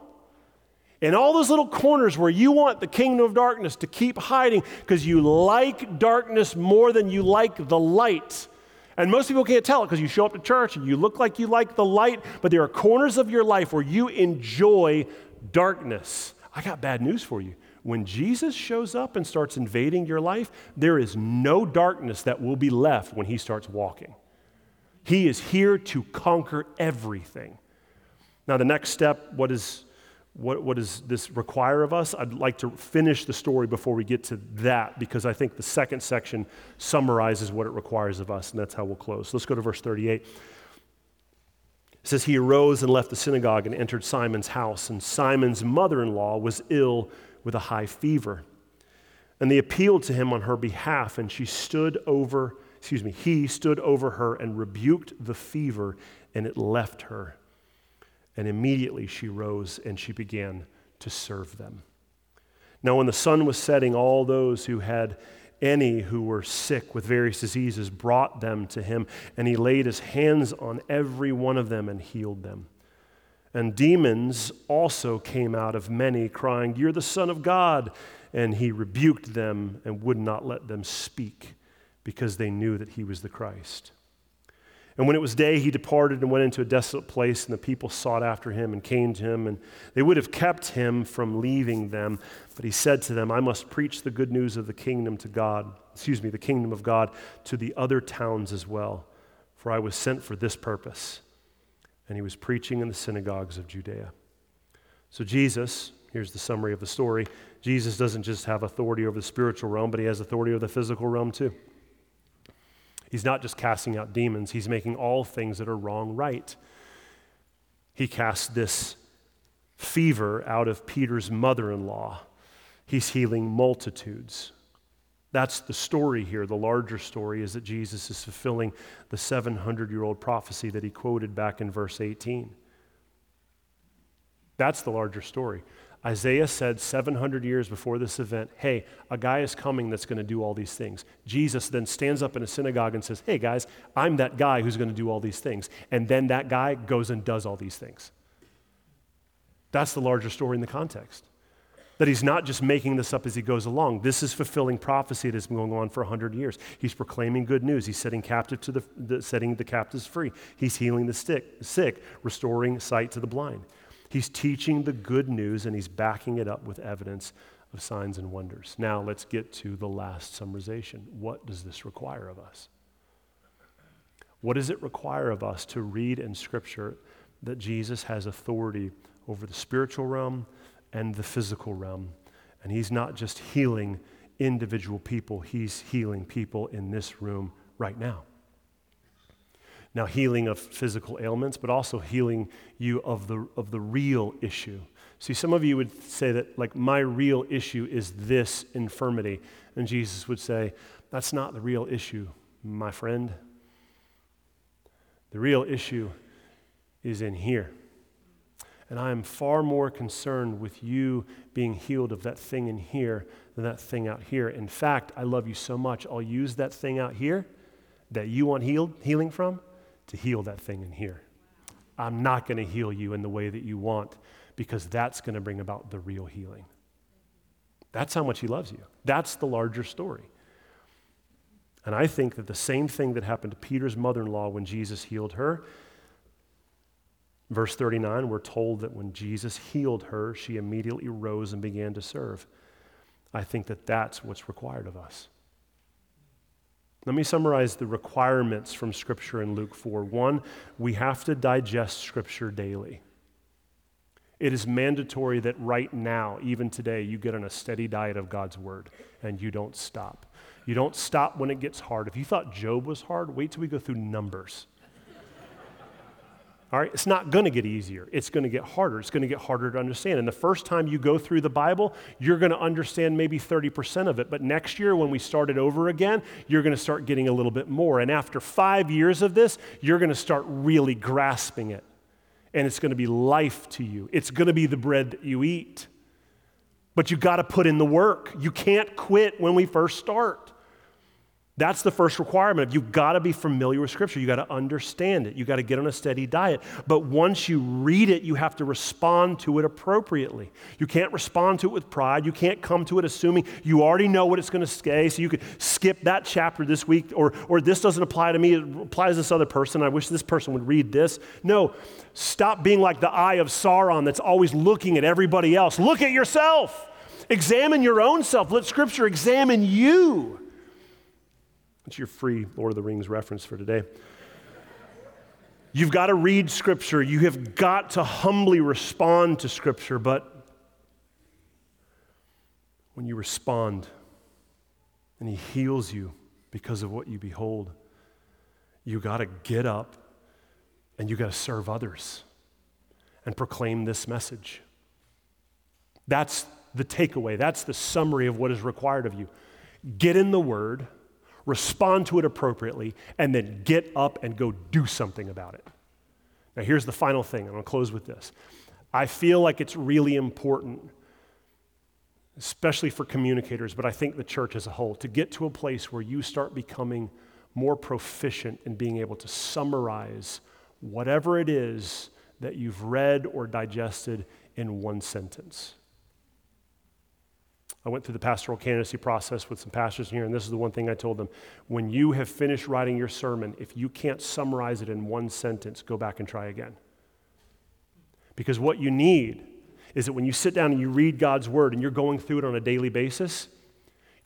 in 1.01 1.15
all 1.15 1.33
those 1.33 1.51
little 1.51 1.69
corners 1.69 2.17
where 2.17 2.31
you 2.31 2.53
want 2.53 2.81
the 2.81 2.87
kingdom 2.87 3.25
of 3.25 3.35
darkness 3.35 3.77
to 3.77 3.87
keep 3.87 4.19
hiding 4.19 4.63
because 4.81 5.07
you 5.07 5.21
like 5.21 5.99
darkness 5.99 6.57
more 6.57 6.93
than 6.93 7.11
you 7.11 7.23
like 7.23 7.69
the 7.69 7.79
light. 7.79 8.49
And 8.97 9.11
most 9.11 9.29
people 9.29 9.45
can't 9.45 9.65
tell 9.65 9.83
it 9.83 9.87
because 9.87 10.01
you 10.01 10.09
show 10.09 10.27
up 10.27 10.33
to 10.33 10.41
church 10.41 10.77
and 10.77 10.87
you 10.87 10.97
look 10.97 11.21
like 11.21 11.39
you 11.39 11.47
like 11.47 11.77
the 11.77 11.85
light, 11.85 12.25
but 12.41 12.51
there 12.51 12.63
are 12.63 12.69
corners 12.69 13.17
of 13.17 13.31
your 13.31 13.45
life 13.45 13.73
where 13.73 13.83
you 13.83 14.09
enjoy 14.09 15.07
darkness. 15.53 16.35
I 16.55 16.63
got 16.63 16.81
bad 16.81 17.03
news 17.03 17.23
for 17.23 17.41
you. 17.41 17.55
When 17.83 18.05
Jesus 18.05 18.55
shows 18.55 18.95
up 18.95 19.17
and 19.17 19.27
starts 19.27 19.57
invading 19.57 20.07
your 20.07 20.21
life, 20.21 20.51
there 20.77 20.99
is 20.99 21.17
no 21.17 21.65
darkness 21.65 22.23
that 22.23 22.41
will 22.41 22.57
be 22.57 22.71
left 22.71 23.15
when 23.15 23.27
he 23.27 23.39
starts 23.39 23.69
walking. 23.69 24.15
He 25.05 25.29
is 25.29 25.41
here 25.41 25.79
to 25.79 26.03
conquer 26.05 26.67
everything. 26.79 27.59
Now, 28.47 28.57
the 28.57 28.65
next 28.65 28.91
step, 28.91 29.33
what, 29.35 29.51
is, 29.51 29.85
what, 30.35 30.63
what 30.63 30.77
does 30.77 31.03
this 31.07 31.31
require 31.31 31.83
of 31.83 31.93
us? 31.93 32.15
I'd 32.15 32.35
like 32.35 32.59
to 32.59 32.71
finish 32.71 33.25
the 33.25 33.33
story 33.33 33.67
before 33.67 33.95
we 33.95 34.05
get 34.05 34.25
to 34.25 34.41
that 34.55 34.99
because 34.99 35.27
I 35.27 35.33
think 35.33 35.57
the 35.57 35.63
second 35.63 36.03
section 36.03 36.47
summarizes 36.79 37.53
what 37.53 37.67
it 37.67 37.71
requires 37.71 38.21
of 38.21 38.31
us, 38.31 38.51
and 38.51 38.61
that's 38.61 38.75
how 38.75 38.85
we'll 38.85 38.97
close. 38.97 39.33
Let's 39.33 39.47
go 39.47 39.55
to 39.55 39.63
verse 39.63 39.81
38. 39.81 40.27
It 42.09 42.13
says, 42.13 42.25
He 42.25 42.39
arose 42.39 42.83
and 42.83 42.91
left 42.91 43.11
the 43.11 43.17
synagogue 43.17 43.67
and 43.67 43.75
entered 43.75 44.03
Simon's 44.03 44.49
house, 44.49 44.89
and 44.89 45.03
Simon's 45.03 45.63
mother 45.63 46.03
in 46.03 46.15
law 46.15 46.39
was 46.39 46.63
ill 46.71 47.11
with 47.45 47.55
a 47.55 47.59
high 47.59 47.85
fever. 47.85 48.45
And 49.39 49.51
they 49.51 49.59
appealed 49.59 50.05
to 50.05 50.15
him 50.15 50.33
on 50.33 50.41
her 50.41 50.57
behalf, 50.57 51.19
and 51.19 51.31
she 51.31 51.45
stood 51.45 51.99
over 52.07 52.57
excuse 52.79 53.05
me, 53.05 53.11
he 53.11 53.47
stood 53.47 53.79
over 53.81 54.13
her 54.13 54.37
and 54.37 54.57
rebuked 54.57 55.13
the 55.23 55.35
fever, 55.35 55.99
and 56.35 56.47
it 56.47 56.57
left 56.57 57.03
her. 57.03 57.37
And 58.39 58.49
immediately 58.49 59.07
she 59.07 59.29
rose 59.29 59.79
and 59.85 60.01
she 60.01 60.13
began 60.13 60.65
to 61.01 61.11
serve 61.11 61.59
them. 61.59 61.83
Now, 62.83 62.97
when 62.97 63.07
the 63.07 63.13
sun 63.13 63.45
was 63.45 63.59
setting, 63.59 63.95
all 63.95 64.25
those 64.25 64.65
who 64.65 64.79
had 64.79 65.19
any 65.61 66.01
who 66.01 66.23
were 66.23 66.43
sick 66.43 66.95
with 66.95 67.05
various 67.05 67.41
diseases 67.41 67.91
brought 67.91 68.41
them 68.41 68.67
to 68.69 68.83
him, 68.83 69.07
and 69.37 69.49
he 69.49 69.57
laid 69.57 69.87
his 69.87 70.01
hands 70.01 70.53
on 70.53 70.81
every 70.89 71.33
one 71.33 71.57
of 71.57 71.69
them 71.69 71.89
and 71.89 72.01
healed 72.01 72.43
them. 72.43 72.67
And 73.55 73.75
demons 73.75 74.53
also 74.69 75.19
came 75.19 75.55
out 75.55 75.75
of 75.75 75.91
many, 75.91 76.29
crying, 76.29 76.77
You're 76.77 76.93
the 76.93 77.03
Son 77.03 77.31
of 77.31 77.43
God. 77.43 77.91
And 78.33 78.55
he 78.55 78.73
rebuked 78.73 79.33
them 79.33 79.81
and 79.87 80.03
would 80.03 80.19
not 80.19 80.47
let 80.47 80.69
them 80.69 80.85
speak 80.85 81.55
because 82.05 82.37
they 82.37 82.51
knew 82.51 82.77
that 82.77 82.91
he 82.91 83.03
was 83.03 83.23
the 83.23 83.29
Christ. 83.29 83.93
And 84.99 85.07
when 85.07 85.15
it 85.15 85.21
was 85.21 85.37
day, 85.37 85.61
he 85.61 85.71
departed 85.71 86.23
and 86.23 86.31
went 86.31 86.45
into 86.45 86.61
a 86.61 86.65
desolate 86.65 87.07
place, 87.07 87.47
and 87.47 87.55
the 87.55 87.59
people 87.59 87.89
sought 87.89 88.25
after 88.25 88.51
him 88.51 88.73
and 88.73 88.83
came 88.83 89.15
to 89.15 89.23
him, 89.23 89.47
and 89.47 89.61
they 89.95 90.03
would 90.03 90.17
have 90.17 90.33
kept 90.33 90.71
him 90.71 91.05
from 91.05 91.41
leaving 91.41 91.91
them. 91.91 92.19
But 92.57 92.65
he 92.65 92.73
said 92.73 93.01
to 93.03 93.15
them, 93.15 93.31
I 93.31 93.39
must 93.39 93.71
preach 93.71 94.03
the 94.03 94.11
good 94.11 94.33
news 94.33 94.57
of 94.57 94.67
the 94.67 94.73
kingdom 94.73 95.17
to 95.19 95.29
God, 95.29 95.73
excuse 95.93 96.21
me, 96.21 96.31
the 96.31 96.39
kingdom 96.39 96.73
of 96.73 96.83
God 96.83 97.11
to 97.45 97.57
the 97.57 97.73
other 97.77 98.01
towns 98.01 98.53
as 98.53 98.67
well, 98.67 99.07
for 99.55 99.71
I 99.71 99.79
was 99.79 99.95
sent 99.95 100.21
for 100.21 100.35
this 100.35 100.57
purpose. 100.57 101.21
And 102.09 102.17
he 102.17 102.23
was 102.23 102.35
preaching 102.35 102.81
in 102.81 102.89
the 102.89 102.95
synagogues 102.95 103.57
of 103.57 103.69
Judea. 103.69 104.11
So 105.11 105.23
Jesus, 105.23 105.93
here's 106.13 106.33
the 106.33 106.41
summary 106.41 106.73
of 106.73 106.81
the 106.81 106.87
story 106.87 107.27
Jesus 107.61 107.97
doesn't 107.97 108.25
just 108.25 108.47
have 108.47 108.65
authority 108.65 109.07
over 109.07 109.19
the 109.19 109.23
spiritual 109.23 109.71
realm, 109.71 109.93
but 109.93 110.01
he 110.01 110.07
has 110.07 110.19
authority 110.19 110.53
over 110.53 110.61
the 110.61 110.73
physical 110.73 111.07
realm 111.07 111.31
too. 111.31 111.55
He's 113.11 113.25
not 113.25 113.43
just 113.43 113.57
casting 113.57 113.97
out 113.97 114.13
demons, 114.13 114.51
he's 114.51 114.69
making 114.69 114.97
all 114.97 115.25
things 115.25 115.59
that 115.59 115.69
are 115.69 115.77
wrong 115.77 116.15
right. 116.15 116.55
He 117.95 118.07
casts 118.07 118.49
this 118.49 118.97
fever 119.77 120.47
out 120.47 120.69
of 120.69 120.87
Peter's 120.87 121.31
mother 121.31 121.73
in 121.73 121.87
law. 121.87 122.21
He's 122.87 123.09
healing 123.11 123.49
multitudes. 123.49 124.53
That's 125.33 125.61
the 125.61 125.73
story 125.73 126.25
here. 126.25 126.47
The 126.47 126.57
larger 126.57 126.99
story 126.99 127.43
is 127.43 127.53
that 127.53 127.63
Jesus 127.63 128.11
is 128.11 128.25
fulfilling 128.25 128.73
the 129.11 129.17
700 129.17 129.91
year 129.91 130.03
old 130.03 130.21
prophecy 130.21 130.71
that 130.71 130.83
he 130.83 130.91
quoted 130.91 131.35
back 131.35 131.61
in 131.61 131.71
verse 131.71 132.01
18. 132.01 132.55
That's 134.57 134.83
the 134.83 134.91
larger 134.91 135.23
story. 135.23 135.63
Isaiah 136.07 136.47
said 136.47 136.79
700 136.79 137.45
years 137.45 137.69
before 137.69 137.99
this 137.99 138.21
event, 138.21 138.51
hey, 138.57 138.87
a 139.11 139.19
guy 139.19 139.41
is 139.41 139.55
coming 139.55 139.91
that's 139.91 140.07
going 140.07 140.19
to 140.19 140.23
do 140.23 140.43
all 140.43 140.55
these 140.55 140.75
things. 140.75 141.05
Jesus 141.27 141.69
then 141.69 141.87
stands 141.87 142.23
up 142.23 142.37
in 142.37 142.43
a 142.43 142.47
synagogue 142.47 142.95
and 142.95 143.03
says, 143.03 143.23
hey, 143.27 143.37
guys, 143.37 143.67
I'm 143.97 144.17
that 144.19 144.37
guy 144.37 144.63
who's 144.63 144.77
going 144.77 144.91
to 144.91 144.95
do 144.95 145.11
all 145.11 145.19
these 145.19 145.41
things. 145.41 145.69
And 145.91 146.07
then 146.07 146.29
that 146.29 146.49
guy 146.49 146.77
goes 146.77 147.11
and 147.11 147.25
does 147.25 147.47
all 147.47 147.57
these 147.57 147.77
things. 147.77 148.13
That's 149.73 149.93
the 149.93 150.01
larger 150.01 150.31
story 150.31 150.57
in 150.57 150.61
the 150.61 150.69
context. 150.69 151.25
That 151.99 152.07
he's 152.07 152.23
not 152.23 152.47
just 152.47 152.63
making 152.63 152.95
this 152.95 153.13
up 153.13 153.27
as 153.27 153.35
he 153.35 153.43
goes 153.43 153.67
along. 153.67 154.03
This 154.03 154.23
is 154.23 154.33
fulfilling 154.33 154.79
prophecy 154.79 155.31
that 155.31 155.35
has 155.35 155.49
been 155.49 155.57
going 155.57 155.73
on 155.73 155.89
for 155.89 156.05
100 156.05 156.33
years. 156.33 156.57
He's 156.79 156.95
proclaiming 156.95 157.45
good 157.45 157.65
news. 157.65 157.87
He's 157.87 157.97
setting, 157.97 158.23
captive 158.23 158.61
to 158.63 158.73
the, 158.73 158.83
the 158.97 159.21
setting 159.21 159.57
the 159.57 159.65
captives 159.65 160.07
free. 160.07 160.31
He's 160.57 160.77
healing 160.77 161.07
the 161.07 161.13
sick, 161.13 161.57
sick, 161.61 162.05
restoring 162.23 162.79
sight 162.79 163.11
to 163.13 163.21
the 163.21 163.27
blind. 163.27 163.63
He's 164.09 164.29
teaching 164.29 164.83
the 164.83 164.93
good 164.93 165.29
news 165.29 165.67
and 165.67 165.75
he's 165.75 165.89
backing 165.89 166.39
it 166.39 166.49
up 166.49 166.65
with 166.65 166.79
evidence 166.79 167.33
of 167.73 167.83
signs 167.83 168.19
and 168.19 168.31
wonders. 168.31 168.75
Now, 168.79 169.03
let's 169.03 169.25
get 169.25 169.53
to 169.55 169.77
the 169.77 169.89
last 169.89 170.39
summarization. 170.41 171.07
What 171.11 171.45
does 171.47 171.63
this 171.63 171.85
require 171.85 172.29
of 172.29 172.39
us? 172.39 172.69
What 174.41 174.55
does 174.55 174.71
it 174.71 174.81
require 174.83 175.31
of 175.31 175.43
us 175.43 175.67
to 175.67 175.83
read 175.83 176.19
in 176.19 176.35
Scripture 176.35 176.97
that 177.43 177.59
Jesus 177.59 178.05
has 178.05 178.27
authority 178.27 178.91
over 179.27 179.47
the 179.47 179.55
spiritual 179.55 180.07
realm 180.07 180.47
and 180.93 181.15
the 181.15 181.23
physical 181.23 181.75
realm? 181.75 182.11
And 182.63 182.73
he's 182.73 182.91
not 182.91 183.15
just 183.15 183.39
healing 183.39 184.01
individual 184.39 185.01
people, 185.01 185.41
he's 185.41 185.81
healing 185.91 186.25
people 186.25 186.69
in 186.69 186.91
this 186.91 187.21
room 187.21 187.53
right 187.79 187.99
now. 187.99 188.23
Now, 189.99 190.07
healing 190.07 190.47
of 190.47 190.61
physical 190.61 191.19
ailments, 191.21 191.57
but 191.57 191.71
also 191.71 191.99
healing 191.99 192.49
you 192.79 193.03
of 193.03 193.27
the, 193.27 193.49
of 193.57 193.73
the 193.73 193.81
real 193.81 194.33
issue. 194.41 194.79
See, 195.19 195.35
some 195.35 195.53
of 195.53 195.65
you 195.65 195.77
would 195.77 196.05
say 196.05 196.31
that, 196.31 196.57
like, 196.57 196.77
my 196.77 197.01
real 197.01 197.45
issue 197.51 197.89
is 197.91 198.13
this 198.13 198.65
infirmity. 198.75 199.41
And 199.75 199.89
Jesus 199.89 200.29
would 200.29 200.39
say, 200.39 200.73
that's 201.11 201.33
not 201.33 201.53
the 201.53 201.61
real 201.61 201.89
issue, 201.91 202.29
my 202.63 202.93
friend. 202.93 203.35
The 205.33 205.41
real 205.41 205.65
issue 205.65 206.11
is 207.03 207.21
in 207.21 207.35
here. 207.35 207.73
And 208.91 209.01
I 209.01 209.11
am 209.11 209.25
far 209.25 209.65
more 209.65 209.91
concerned 209.91 210.61
with 210.61 210.81
you 210.81 211.27
being 211.55 211.75
healed 211.75 212.13
of 212.13 212.23
that 212.23 212.39
thing 212.39 212.69
in 212.69 212.79
here 212.79 213.27
than 213.57 213.65
that 213.65 213.81
thing 213.81 214.07
out 214.07 214.23
here. 214.23 214.49
In 214.49 214.69
fact, 214.69 215.11
I 215.17 215.25
love 215.25 215.49
you 215.49 215.55
so 215.55 215.77
much, 215.77 216.07
I'll 216.07 216.23
use 216.23 216.55
that 216.55 216.73
thing 216.73 217.01
out 217.01 217.15
here 217.15 217.49
that 218.13 218.29
you 218.29 218.47
want 218.47 218.63
healed, 218.63 218.95
healing 219.03 219.33
from 219.33 219.59
to 220.09 220.17
heal 220.17 220.43
that 220.43 220.61
thing 220.61 220.83
in 220.83 220.93
here. 220.93 221.23
I'm 221.97 222.23
not 222.23 222.47
going 222.47 222.59
to 222.59 222.65
heal 222.65 222.93
you 222.93 223.13
in 223.13 223.23
the 223.23 223.29
way 223.29 223.49
that 223.49 223.63
you 223.63 223.79
want 223.79 224.17
because 224.57 224.87
that's 224.87 225.21
going 225.21 225.35
to 225.35 225.41
bring 225.41 225.61
about 225.61 225.91
the 225.91 225.99
real 225.99 226.27
healing. 226.27 226.65
That's 227.93 228.15
how 228.15 228.23
much 228.23 228.41
He 228.41 228.47
loves 228.47 228.71
you. 228.71 228.83
That's 229.05 229.37
the 229.37 229.47
larger 229.47 229.85
story. 229.85 230.25
And 231.85 231.95
I 231.95 232.07
think 232.07 232.35
that 232.35 232.47
the 232.47 232.55
same 232.55 232.87
thing 232.87 233.15
that 233.15 233.25
happened 233.25 233.53
to 233.53 233.57
Peter's 233.57 233.97
mother 233.97 234.23
in 234.23 234.27
law 234.27 234.49
when 234.49 234.65
Jesus 234.65 235.05
healed 235.05 235.35
her 235.35 235.65
Verse 237.51 237.75
39, 237.77 238.29
we're 238.29 238.41
told 238.41 238.81
that 238.81 238.95
when 238.95 239.13
Jesus 239.13 239.57
healed 239.57 240.05
her, 240.05 240.35
she 240.35 240.57
immediately 240.57 241.09
rose 241.09 241.53
and 241.53 241.63
began 241.63 241.95
to 241.95 242.03
serve. 242.03 242.47
I 243.33 243.43
think 243.43 243.67
that 243.67 243.87
that's 243.87 244.23
what's 244.23 244.49
required 244.49 244.87
of 244.87 244.97
us. 244.97 245.29
Let 247.07 247.15
me 247.15 247.23
summarize 247.23 247.77
the 247.77 247.87
requirements 247.87 248.75
from 248.75 248.93
Scripture 248.93 249.43
in 249.43 249.55
Luke 249.55 249.75
4. 249.75 250.05
One, 250.05 250.43
we 250.79 250.95
have 250.95 251.25
to 251.25 251.35
digest 251.35 251.99
Scripture 251.99 252.51
daily. 252.51 253.01
It 254.41 254.53
is 254.53 254.67
mandatory 254.67 255.41
that 255.41 255.59
right 255.59 255.93
now, 255.93 256.39
even 256.43 256.71
today, 256.71 257.03
you 257.03 257.19
get 257.19 257.35
on 257.35 257.45
a 257.45 257.51
steady 257.51 257.89
diet 257.89 258.17
of 258.17 258.29
God's 258.29 258.57
Word 258.57 258.91
and 259.23 259.41
you 259.41 259.51
don't 259.51 259.75
stop. 259.75 260.27
You 260.65 260.75
don't 260.75 260.95
stop 260.95 261.39
when 261.39 261.51
it 261.51 261.61
gets 261.61 261.81
hard. 261.81 262.07
If 262.09 262.17
you 262.17 262.25
thought 262.25 262.53
Job 262.53 262.87
was 262.87 263.03
hard, 263.03 263.35
wait 263.35 263.53
till 263.53 263.63
we 263.63 263.69
go 263.69 263.79
through 263.79 263.97
Numbers. 263.97 264.67
All 266.71 266.79
right, 266.79 266.91
it's 266.93 267.07
not 267.07 267.31
going 267.31 267.47
to 267.47 267.51
get 267.51 267.65
easier. 267.65 268.09
It's 268.13 268.29
going 268.29 268.45
to 268.45 268.51
get 268.51 268.63
harder. 268.63 269.01
It's 269.01 269.09
going 269.09 269.23
to 269.23 269.29
get 269.29 269.39
harder 269.39 269.71
to 269.71 269.79
understand. 269.79 270.19
And 270.19 270.29
the 270.29 270.33
first 270.33 270.67
time 270.67 270.87
you 270.87 270.99
go 270.99 271.17
through 271.17 271.41
the 271.41 271.49
Bible, 271.49 271.95
you're 272.19 272.37
going 272.37 272.51
to 272.51 272.59
understand 272.59 273.17
maybe 273.17 273.39
30% 273.39 274.07
of 274.07 274.19
it. 274.19 274.29
But 274.29 274.43
next 274.43 274.79
year, 274.79 274.95
when 274.95 275.09
we 275.09 275.19
start 275.19 275.49
it 275.49 275.57
over 275.57 275.89
again, 275.89 276.23
you're 276.47 276.61
going 276.61 276.75
to 276.75 276.81
start 276.81 277.07
getting 277.07 277.27
a 277.27 277.33
little 277.33 277.51
bit 277.51 277.71
more. 277.71 278.01
And 278.01 278.11
after 278.11 278.39
five 278.39 278.91
years 278.91 279.23
of 279.23 279.33
this, 279.33 279.57
you're 279.81 279.99
going 279.99 280.11
to 280.11 280.15
start 280.15 280.45
really 280.47 280.95
grasping 280.95 281.71
it. 281.71 281.85
And 282.53 282.67
it's 282.67 282.79
going 282.79 282.91
to 282.91 282.97
be 282.97 283.07
life 283.07 283.67
to 283.71 283.85
you, 283.85 284.11
it's 284.13 284.31
going 284.31 284.49
to 284.49 284.55
be 284.55 284.67
the 284.67 284.77
bread 284.77 285.13
that 285.13 285.25
you 285.25 285.45
eat. 285.45 285.87
But 286.95 287.11
you 287.11 287.17
got 287.17 287.37
to 287.37 287.45
put 287.45 287.67
in 287.67 287.79
the 287.79 287.87
work. 287.87 288.35
You 288.41 288.51
can't 288.51 288.95
quit 288.95 289.41
when 289.41 289.55
we 289.55 289.65
first 289.65 289.99
start. 289.99 290.53
That's 291.59 291.83
the 291.83 291.91
first 291.91 292.21
requirement. 292.21 292.73
You've 292.73 292.93
got 292.93 293.15
to 293.15 293.21
be 293.21 293.33
familiar 293.33 293.81
with 293.81 293.91
Scripture. 293.91 294.21
You've 294.21 294.29
got 294.29 294.37
to 294.37 294.51
understand 294.51 295.27
it. 295.27 295.35
You've 295.35 295.49
got 295.49 295.57
to 295.57 295.65
get 295.65 295.81
on 295.81 295.89
a 295.89 295.93
steady 295.93 296.25
diet. 296.25 296.63
But 296.87 297.01
once 297.01 297.49
you 297.49 297.59
read 297.59 298.11
it, 298.11 298.23
you 298.23 298.37
have 298.37 298.55
to 298.57 298.65
respond 298.65 299.41
to 299.41 299.59
it 299.59 299.65
appropriately. 299.65 300.53
You 300.79 300.87
can't 300.87 301.13
respond 301.13 301.59
to 301.61 301.67
it 301.67 301.73
with 301.73 301.91
pride. 301.91 302.25
You 302.25 302.31
can't 302.31 302.63
come 302.63 302.85
to 302.87 303.01
it 303.01 303.05
assuming 303.05 303.45
you 303.65 303.83
already 303.83 304.07
know 304.07 304.25
what 304.25 304.39
it's 304.39 304.51
going 304.51 304.61
to 304.61 304.69
say, 304.69 305.09
so 305.09 305.21
you 305.21 305.29
could 305.29 305.43
skip 305.59 306.01
that 306.03 306.25
chapter 306.25 306.65
this 306.65 306.87
week, 306.87 307.13
or, 307.17 307.33
or 307.49 307.61
this 307.61 307.81
doesn't 307.81 308.03
apply 308.03 308.31
to 308.31 308.39
me, 308.39 308.55
it 308.55 308.63
applies 308.63 309.13
to 309.13 309.17
this 309.17 309.33
other 309.33 309.47
person. 309.47 309.83
I 309.83 309.89
wish 309.89 310.09
this 310.09 310.23
person 310.23 310.53
would 310.55 310.69
read 310.69 310.93
this. 310.93 311.19
No, 311.43 311.75
stop 312.15 312.63
being 312.63 312.81
like 312.81 313.01
the 313.01 313.11
eye 313.11 313.35
of 313.35 313.49
Sauron 313.49 314.05
that's 314.05 314.21
always 314.21 314.55
looking 314.55 314.97
at 314.97 315.03
everybody 315.03 315.57
else. 315.57 315.81
Look 315.81 316.03
at 316.03 316.13
yourself. 316.13 316.89
Examine 317.29 317.83
your 317.83 318.01
own 318.01 318.23
self. 318.23 318.53
Let 318.53 318.65
Scripture 318.65 319.09
examine 319.09 319.65
you. 319.65 320.39
It's 321.89 321.97
your 321.97 322.07
free 322.07 322.45
Lord 322.55 322.73
of 322.73 322.77
the 322.77 322.83
Rings 322.83 323.09
reference 323.09 323.47
for 323.47 323.57
today. 323.57 323.83
You've 325.73 325.91
got 325.91 326.09
to 326.09 326.15
read 326.15 326.51
Scripture. 326.51 327.03
You 327.03 327.21
have 327.21 327.55
got 327.55 327.93
to 327.93 328.05
humbly 328.05 328.61
respond 328.61 329.39
to 329.39 329.49
Scripture. 329.49 329.99
But 329.99 330.45
when 332.93 333.07
you 333.07 333.17
respond 333.17 333.89
and 335.19 335.31
He 335.31 335.37
heals 335.37 335.91
you 335.91 336.13
because 336.51 336.83
of 336.83 336.91
what 336.91 337.09
you 337.09 337.19
behold, 337.19 337.73
you 338.85 339.01
got 339.01 339.17
to 339.19 339.27
get 339.45 339.65
up 339.65 339.97
and 340.99 341.09
you 341.09 341.17
got 341.17 341.33
to 341.33 341.39
serve 341.39 341.71
others 341.71 342.23
and 343.25 343.35
proclaim 343.35 343.87
this 343.87 344.07
message. 344.07 344.61
That's 346.07 346.45
the 346.75 346.85
takeaway. 346.85 347.39
That's 347.39 347.63
the 347.63 347.73
summary 347.73 348.27
of 348.27 348.37
what 348.37 348.51
is 348.51 348.61
required 348.61 349.07
of 349.07 349.15
you. 349.15 349.27
Get 349.97 350.17
in 350.17 350.33
the 350.33 350.41
Word 350.41 350.87
respond 351.49 352.07
to 352.07 352.19
it 352.19 352.27
appropriately, 352.27 352.95
and 353.17 353.35
then 353.35 353.63
get 353.65 353.91
up 353.97 354.23
and 354.23 354.37
go 354.37 354.53
do 354.71 354.85
something 354.85 355.31
about 355.31 355.55
it. 355.55 355.67
Now, 356.55 356.63
here's 356.63 356.85
the 356.85 356.93
final 356.93 357.23
thing. 357.23 357.47
I'm 357.47 357.53
going 357.53 357.63
to 357.63 357.69
close 357.69 357.91
with 357.91 358.05
this. 358.05 358.33
I 358.93 359.07
feel 359.07 359.41
like 359.41 359.61
it's 359.63 359.75
really 359.75 360.17
important, 360.17 360.91
especially 362.37 362.91
for 362.91 363.07
communicators, 363.07 363.73
but 363.73 363.87
I 363.87 363.91
think 363.91 364.17
the 364.17 364.25
church 364.25 364.57
as 364.57 364.67
a 364.67 364.71
whole, 364.71 364.95
to 364.97 365.09
get 365.09 365.33
to 365.33 365.47
a 365.47 365.51
place 365.51 365.91
where 365.91 366.03
you 366.03 366.21
start 366.21 366.55
becoming 366.55 367.11
more 367.55 367.77
proficient 367.77 368.61
in 368.67 368.75
being 368.75 368.99
able 368.99 369.17
to 369.17 369.27
summarize 369.27 370.43
whatever 370.81 371.39
it 371.39 371.49
is 371.49 372.11
that 372.41 372.57
you've 372.57 372.83
read 372.83 373.25
or 373.25 373.47
digested 373.47 374.27
in 374.55 374.83
one 374.83 375.01
sentence. 375.01 375.75
I 377.89 377.91
went 377.91 378.05
through 378.05 378.13
the 378.13 378.19
pastoral 378.19 378.59
candidacy 378.59 378.99
process 378.99 379.49
with 379.49 379.59
some 379.59 379.71
pastors 379.71 380.11
here, 380.11 380.27
and 380.27 380.35
this 380.35 380.45
is 380.45 380.51
the 380.51 380.59
one 380.59 380.71
thing 380.71 380.91
I 380.91 380.95
told 380.95 381.17
them. 381.17 381.31
When 381.69 381.89
you 381.89 382.13
have 382.13 382.29
finished 382.29 382.69
writing 382.69 382.99
your 382.99 383.09
sermon, 383.09 383.57
if 383.59 383.79
you 383.79 383.89
can't 383.89 384.21
summarize 384.21 384.83
it 384.83 384.91
in 384.91 385.07
one 385.07 385.31
sentence, 385.31 385.81
go 385.81 385.97
back 385.97 386.21
and 386.21 386.29
try 386.29 386.49
again. 386.49 386.77
Because 388.37 388.61
what 388.61 388.79
you 388.79 388.91
need 388.91 389.43
is 389.95 390.05
that 390.05 390.13
when 390.13 390.27
you 390.27 390.33
sit 390.33 390.53
down 390.53 390.73
and 390.73 390.79
you 390.79 390.91
read 390.91 391.19
God's 391.19 391.49
word 391.49 391.73
and 391.73 391.81
you're 391.81 391.91
going 391.91 392.19
through 392.19 392.41
it 392.41 392.45
on 392.45 392.57
a 392.57 392.61
daily 392.61 392.91
basis, 392.91 393.49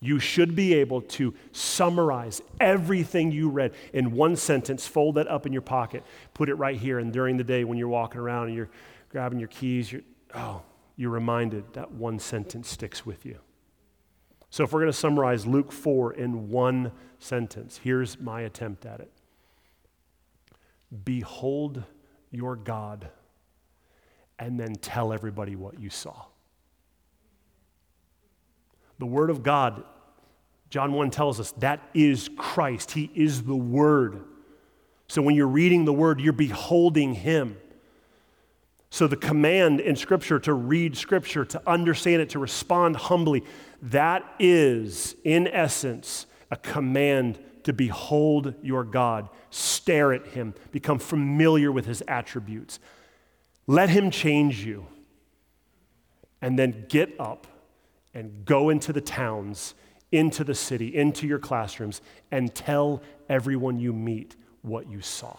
you 0.01 0.19
should 0.19 0.57
be 0.57 0.75
able 0.75 1.01
to 1.01 1.33
summarize 1.53 2.43
everything 2.59 3.31
you 3.31 3.49
read 3.49 3.75
in 3.93 4.11
one 4.11 4.35
sentence, 4.35 4.89
fold 4.89 5.15
that 5.15 5.29
up 5.29 5.47
in 5.47 5.53
your 5.53 5.63
pocket, 5.63 6.03
put 6.35 6.49
it 6.49 6.57
right 6.57 6.77
here, 6.77 6.99
and 6.99 7.13
during 7.13 7.37
the 7.37 7.45
day 7.45 7.63
when 7.63 7.79
you're 7.79 7.87
walking 7.87 8.21
around 8.21 8.49
and 8.49 8.57
you're 8.57 8.71
grabbing 9.09 9.39
your 9.39 9.47
keys, 9.47 9.93
you're, 9.93 10.03
oh, 10.35 10.63
you're 10.97 11.11
reminded 11.11 11.73
that 11.75 11.93
one 11.93 12.19
sentence 12.19 12.69
sticks 12.69 13.07
with 13.07 13.25
you. 13.25 13.39
So, 14.53 14.65
if 14.65 14.73
we're 14.75 14.81
going 14.81 14.93
to 14.93 14.99
summarize 14.99 15.47
Luke 15.47 15.73
4 15.73 16.13
in 16.13 16.51
one 16.51 16.93
sentence, 17.19 17.81
here's 17.83 18.21
my 18.21 18.43
attempt 18.43 18.85
at 18.85 19.01
it 19.01 19.11
Behold 21.05 21.83
your 22.31 22.57
God, 22.57 23.09
and 24.39 24.61
then 24.61 24.75
tell 24.75 25.15
everybody 25.15 25.57
what 25.57 25.81
you 25.81 25.89
saw. 25.89 26.27
The 28.99 29.07
Word 29.07 29.31
of 29.31 29.43
God, 29.43 29.85
John 30.69 30.93
1 30.93 31.09
tells 31.09 31.41
us, 31.41 31.53
that 31.53 31.81
is 31.95 32.29
Christ. 32.37 32.91
He 32.91 33.11
is 33.15 33.45
the 33.45 33.57
Word. 33.57 34.23
So, 35.09 35.23
when 35.23 35.35
you're 35.35 35.47
reading 35.47 35.87
the 35.87 35.95
Word, 35.95 36.21
you're 36.21 36.35
beholding 36.35 37.15
Him. 37.15 37.57
So, 38.93 39.07
the 39.07 39.17
command 39.17 39.81
in 39.81 39.97
Scripture 39.97 40.39
to 40.41 40.53
read 40.53 40.99
Scripture, 40.99 41.47
to 41.47 41.63
understand 41.67 42.21
it, 42.21 42.29
to 42.29 42.39
respond 42.39 42.95
humbly, 42.95 43.43
that 43.81 44.23
is, 44.39 45.17
in 45.25 45.49
essence, 45.49 46.27
a 46.51 46.57
command 46.57 47.39
to 47.63 47.73
behold 47.73 48.53
your 48.61 48.85
God, 48.85 49.31
stare 49.49 50.13
at 50.13 50.27
Him, 50.27 50.53
become 50.73 50.99
familiar 50.99 51.73
with 51.73 51.87
His 51.87 52.03
attributes. 52.07 52.81
Let 53.67 53.89
Him 53.89 54.11
change 54.11 54.63
you. 54.63 54.87
And 56.43 56.59
then 56.59 56.85
get 56.91 57.19
up 57.19 57.47
and 58.13 58.45
go 58.45 58.69
into 58.69 58.93
the 58.93 59.01
towns, 59.01 59.73
into 60.13 60.45
the 60.45 60.55
city, 60.55 60.95
into 60.95 61.27
your 61.27 61.39
classrooms, 61.39 62.03
and 62.31 62.55
tell 62.55 63.01
everyone 63.31 63.81
you 63.81 63.95
meet 63.95 64.37
what 64.61 64.87
you 64.91 65.01
saw. 65.01 65.35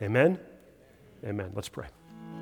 Amen? 0.00 0.38
Amen. 1.22 1.52
Let's 1.54 1.68
pray. 1.68 1.88